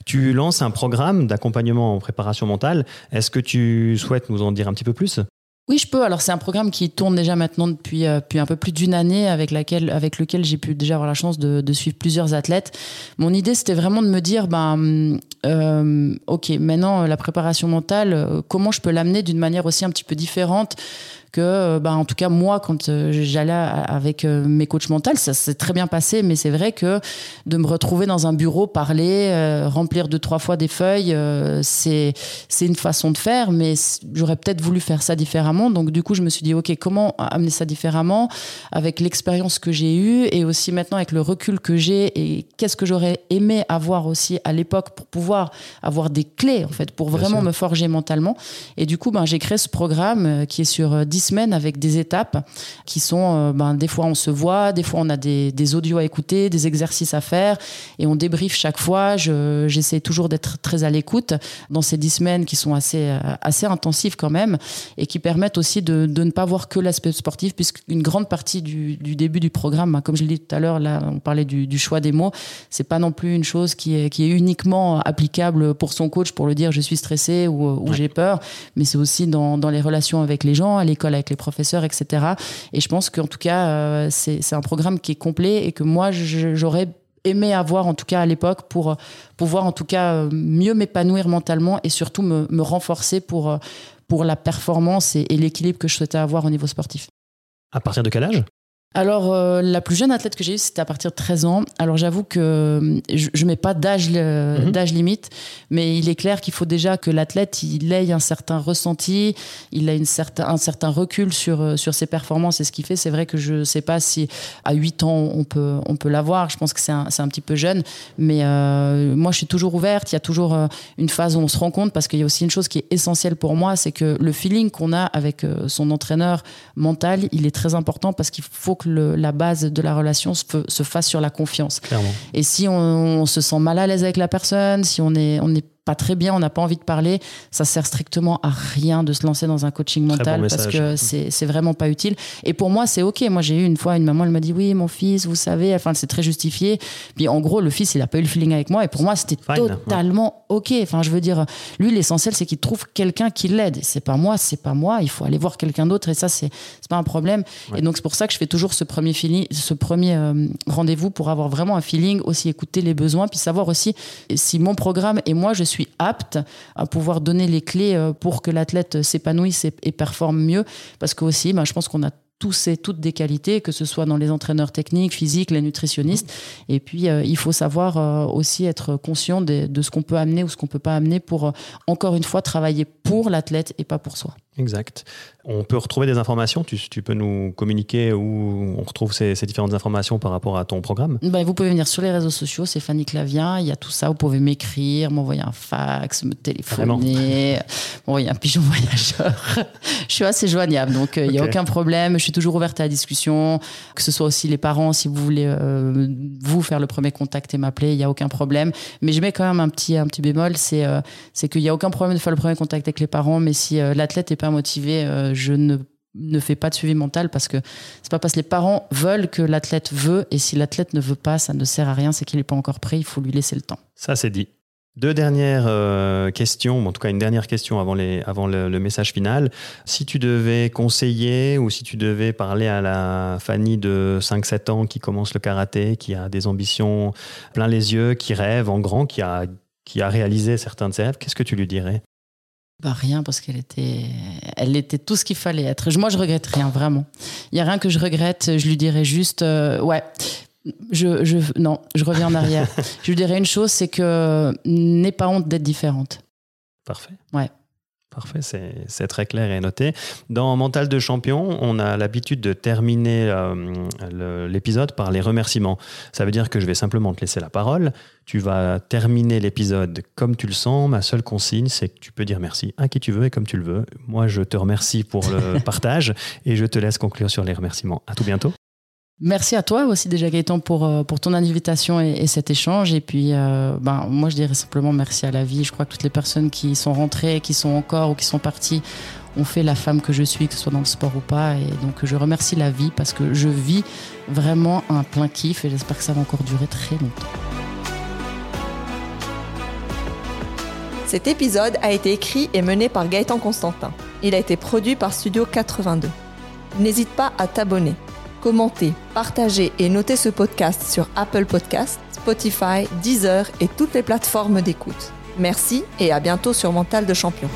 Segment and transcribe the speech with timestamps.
[0.04, 2.84] Tu lances un programme d'accompagnement en préparation mentale.
[3.12, 5.20] Est-ce que tu souhaites nous en dire un petit peu plus?
[5.66, 6.02] Oui, je peux.
[6.04, 8.92] Alors, c'est un programme qui tourne déjà maintenant depuis, euh, depuis un peu plus d'une
[8.92, 12.78] année, avec, laquelle, avec lequel j'ai pu déjà avoir la chance de, suivre plusieurs athlètes.
[13.16, 18.42] Mon idée, c'était vraiment de me dire, ben, euh, ok, maintenant, la préparation mentale, euh,
[18.46, 20.76] comment je peux l'amener d'une manière aussi un petit peu différente
[21.34, 25.10] que, euh, bah, en tout cas, moi, quand euh, j'allais avec euh, mes coachs mentaux,
[25.16, 27.00] ça s'est très bien passé, mais c'est vrai que
[27.46, 31.16] de me retrouver dans un bureau, parler, remplir deux, trois fois des feuilles,
[31.62, 32.14] c'est,
[32.48, 33.74] c'est une façon de faire, mais
[34.12, 35.70] j'aurais peut-être voulu faire ça différemment.
[35.70, 38.28] Donc, du coup, je me suis dit, OK, comment amener ça différemment
[38.70, 42.76] avec l'expérience que j'ai eue et aussi maintenant avec le recul que j'ai et qu'est-ce
[42.76, 45.50] que j'aurais aimé avoir aussi à l'époque pour pouvoir
[45.82, 48.36] avoir des clés, en fait, pour vraiment me forger mentalement.
[48.76, 51.98] Et du coup, ben, j'ai créé ce programme qui est sur 10 semaines avec des
[51.98, 52.48] étapes
[52.86, 55.74] qui sont, euh, ben, des fois on se voit, des fois on a des, des,
[55.74, 57.58] audios à écouter, des exercices à faire
[57.98, 59.16] et on débriefe chaque fois.
[59.16, 61.34] J'essaie toujours d'être très à l'écoute
[61.70, 64.58] dans ces dix semaines qui sont assez, euh, assez intensives quand même
[64.96, 68.62] et qui permettent aussi de, de ne pas voir que l'aspect sportif puisqu'une grande partie
[68.62, 71.18] du, du, début du programme, ben, comme je l'ai dit tout à l'heure, là on
[71.18, 72.32] parlait du, du choix des mots,
[72.70, 76.32] c'est pas non plus une chose qui est, qui est uniquement applicable pour son coach
[76.32, 78.40] pour le dire je suis stressé ou, ou j'ai peur,
[78.76, 81.84] mais c'est aussi dans, dans les relations avec les gens, à l'école avec les professeurs,
[81.84, 82.34] etc.
[82.72, 85.82] Et je pense qu'en tout cas, euh, c'est un programme qui est complet et que
[85.82, 86.88] moi, j'aurais
[87.24, 88.96] aimé avoir en tout cas à l'époque pour
[89.36, 93.56] pouvoir en tout cas euh, mieux m'épanouir mentalement et surtout me, renforcer pour, euh,
[94.08, 97.08] pour la performance et, et l'équilibre que je souhaitais avoir au niveau sportif.
[97.72, 98.44] À partir de quel âge?
[98.96, 101.64] Alors, euh, la plus jeune athlète que j'ai eue, c'était à partir de 13 ans.
[101.80, 104.70] Alors, j'avoue que euh, je ne mets pas d'âge mhm.
[104.70, 105.30] d'âge limite,
[105.68, 109.34] mais il est clair qu'il faut déjà que l'athlète, il ait un certain ressenti,
[109.72, 112.86] il a une certain, un certain recul sur, euh, sur ses performances et ce qu'il
[112.86, 112.94] fait.
[112.94, 114.28] C'est vrai que je ne sais pas si
[114.64, 116.48] à 8 ans, on peut, on peut l'avoir.
[116.48, 117.82] Je pense que c'est un, un, petit peu jeune.
[118.16, 118.44] Mais
[119.16, 120.12] moi, je suis toujours ouverte.
[120.12, 120.56] Il y a toujours
[120.98, 122.78] une phase où on se rend compte parce qu'il y a aussi une chose qui
[122.78, 126.44] est essentielle pour moi, c'est que le feeling qu'on a avec son entraîneur
[126.76, 130.44] mental, il est très important parce qu'il faut que la base de la relation se,
[130.66, 131.80] se fasse sur la confiance.
[132.32, 135.40] Et si on, on, se sent mal à l'aise avec la personne, si on est,
[135.40, 137.20] on est pas très bien, on n'a pas envie de parler,
[137.50, 141.46] ça sert strictement à rien de se lancer dans un coaching mental parce que c'est
[141.46, 142.16] vraiment pas utile.
[142.44, 143.22] Et pour moi, c'est ok.
[143.28, 145.74] Moi, j'ai eu une fois une maman, elle m'a dit oui, mon fils, vous savez,
[145.74, 146.78] enfin, c'est très justifié.
[147.16, 148.84] Puis en gros, le fils, il a pas eu le feeling avec moi.
[148.84, 150.72] Et pour moi, c'était totalement ok.
[150.82, 151.44] Enfin, je veux dire,
[151.78, 153.78] lui, l'essentiel, c'est qu'il trouve quelqu'un qui l'aide.
[153.82, 155.00] C'est pas moi, c'est pas moi.
[155.02, 156.08] Il faut aller voir quelqu'un d'autre.
[156.08, 156.50] Et ça, c'est
[156.88, 157.44] pas un problème.
[157.76, 160.46] Et donc, c'est pour ça que je fais toujours ce premier feeling, ce premier euh,
[160.66, 163.94] rendez-vous pour avoir vraiment un feeling, aussi écouter les besoins, puis savoir aussi
[164.34, 166.38] si mon programme et moi, je suis suis apte
[166.74, 170.64] à pouvoir donner les clés euh, pour que l'athlète s'épanouisse et, performe mieux.
[170.98, 173.84] Parce que aussi, ben, je pense qu'on a tous et toutes des qualités, que ce
[173.84, 176.32] soit dans les entraîneurs techniques, physiques, les nutritionnistes.
[176.68, 180.44] Et puis, euh, il faut savoir euh, aussi être conscient de, ce qu'on peut amener
[180.44, 181.52] ou ce qu'on peut pas amener pour,
[181.86, 184.34] encore une fois, travailler pour l'athlète et pas pour soi.
[184.58, 185.04] Exact.
[185.46, 189.46] On peut retrouver des informations tu, tu peux nous communiquer où on retrouve ces, ces,
[189.46, 191.18] différentes informations par rapport à ton programme?
[191.22, 193.90] Ben, Vous pouvez venir sur les réseaux sociaux, c'est Fanny Clavien, il y a tout
[193.90, 197.58] ça, vous pouvez m'écrire, m'envoyer un fax, me téléphoner,
[198.06, 199.58] m'envoyer un pigeon voyageur.
[200.08, 202.80] je suis assez joignable, donc euh, il n'y a aucun problème, je suis toujours ouverte
[202.80, 203.60] à la discussion,
[203.94, 206.08] que ce soit aussi les parents, si vous voulez euh,
[206.40, 208.72] vous faire le premier contact et m'appeler, il n'y a aucun problème.
[209.02, 211.00] Mais je mets quand même un petit, un petit bémol, c'est euh,
[211.50, 213.76] qu'il n'y a aucun problème de faire le premier contact avec les parents, mais si
[213.76, 215.78] l'athlète est pas motivé, euh, je ne
[216.14, 217.56] ne fais pas de suivi mental parce que
[218.02, 221.16] c'est pas parce que les parents veulent que l'athlète veut et si l'athlète ne veut
[221.16, 223.32] pas, ça ne sert à rien, c'est qu'il n'est pas encore prêt, il faut lui
[223.32, 223.78] laisser le temps.
[223.94, 224.48] Ça, c'est dit.
[224.96, 229.12] Deux dernières euh, questions, en tout cas une dernière question avant, les, avant le, message
[229.12, 229.50] final.
[229.84, 234.86] Si tu devais conseiller ou si tu devais parler à la Fanny de 5-7 ans
[234.86, 237.12] qui commence le karaté, qui a des ambitions
[237.54, 239.46] plein les yeux, qui rêve en grand, qui a,
[239.84, 242.02] qui a réalisé certains de ses rêves, qu'est-ce que tu lui dirais?
[242.82, 244.06] Bah rien parce qu'elle était,
[244.56, 245.90] elle était tout ce qu'il fallait être.
[245.98, 247.04] Moi, je regrette rien vraiment.
[247.52, 248.58] Il y a rien que je regrette.
[248.58, 250.02] Je lui dirais juste, euh, ouais,
[250.90, 252.68] je, je, non, je reviens en arrière.
[253.02, 256.20] je lui dirais une chose, c'est que n'aie pas honte d'être différente.
[256.84, 257.14] Parfait.
[257.32, 257.50] Ouais.
[258.14, 259.92] Parfait, c'est très clair et noté.
[260.30, 265.78] Dans Mental de champion, on a l'habitude de terminer euh, l'épisode par les remerciements.
[266.12, 267.92] Ça veut dire que je vais simplement te laisser la parole.
[268.24, 270.88] Tu vas terminer l'épisode comme tu le sens.
[270.88, 273.46] Ma seule consigne, c'est que tu peux dire merci à qui tu veux et comme
[273.46, 273.86] tu le veux.
[274.06, 276.14] Moi, je te remercie pour le partage
[276.46, 278.02] et je te laisse conclure sur les remerciements.
[278.06, 278.52] À tout bientôt.
[279.20, 282.92] Merci à toi aussi déjà Gaëtan pour, euh, pour ton invitation et, cet échange.
[282.92, 285.62] Et puis euh, ben, moi je dirais simplement merci à la vie.
[285.62, 288.40] Je crois que toutes les personnes qui sont rentrées, qui sont encore ou qui sont
[288.40, 288.82] parties
[289.36, 291.54] ont fait la femme que je suis, que ce soit dans le sport ou pas.
[291.54, 293.84] Et donc je remercie la vie parce que je vis
[294.28, 297.28] vraiment un plein kiff et j'espère que ça va encore durer très longtemps.
[301.06, 303.92] Cet épisode a été écrit et mené par Gaëtan Constantin.
[304.24, 306.08] Il a été produit par Studio 82.
[306.80, 307.94] N'hésite pas à t'abonner
[308.44, 314.60] commentez, partagez et notez ce podcast sur Apple Podcasts, Spotify, Deezer et toutes les plateformes
[314.60, 315.12] d'écoute.
[315.38, 317.48] Merci et à bientôt sur Mental de Champion.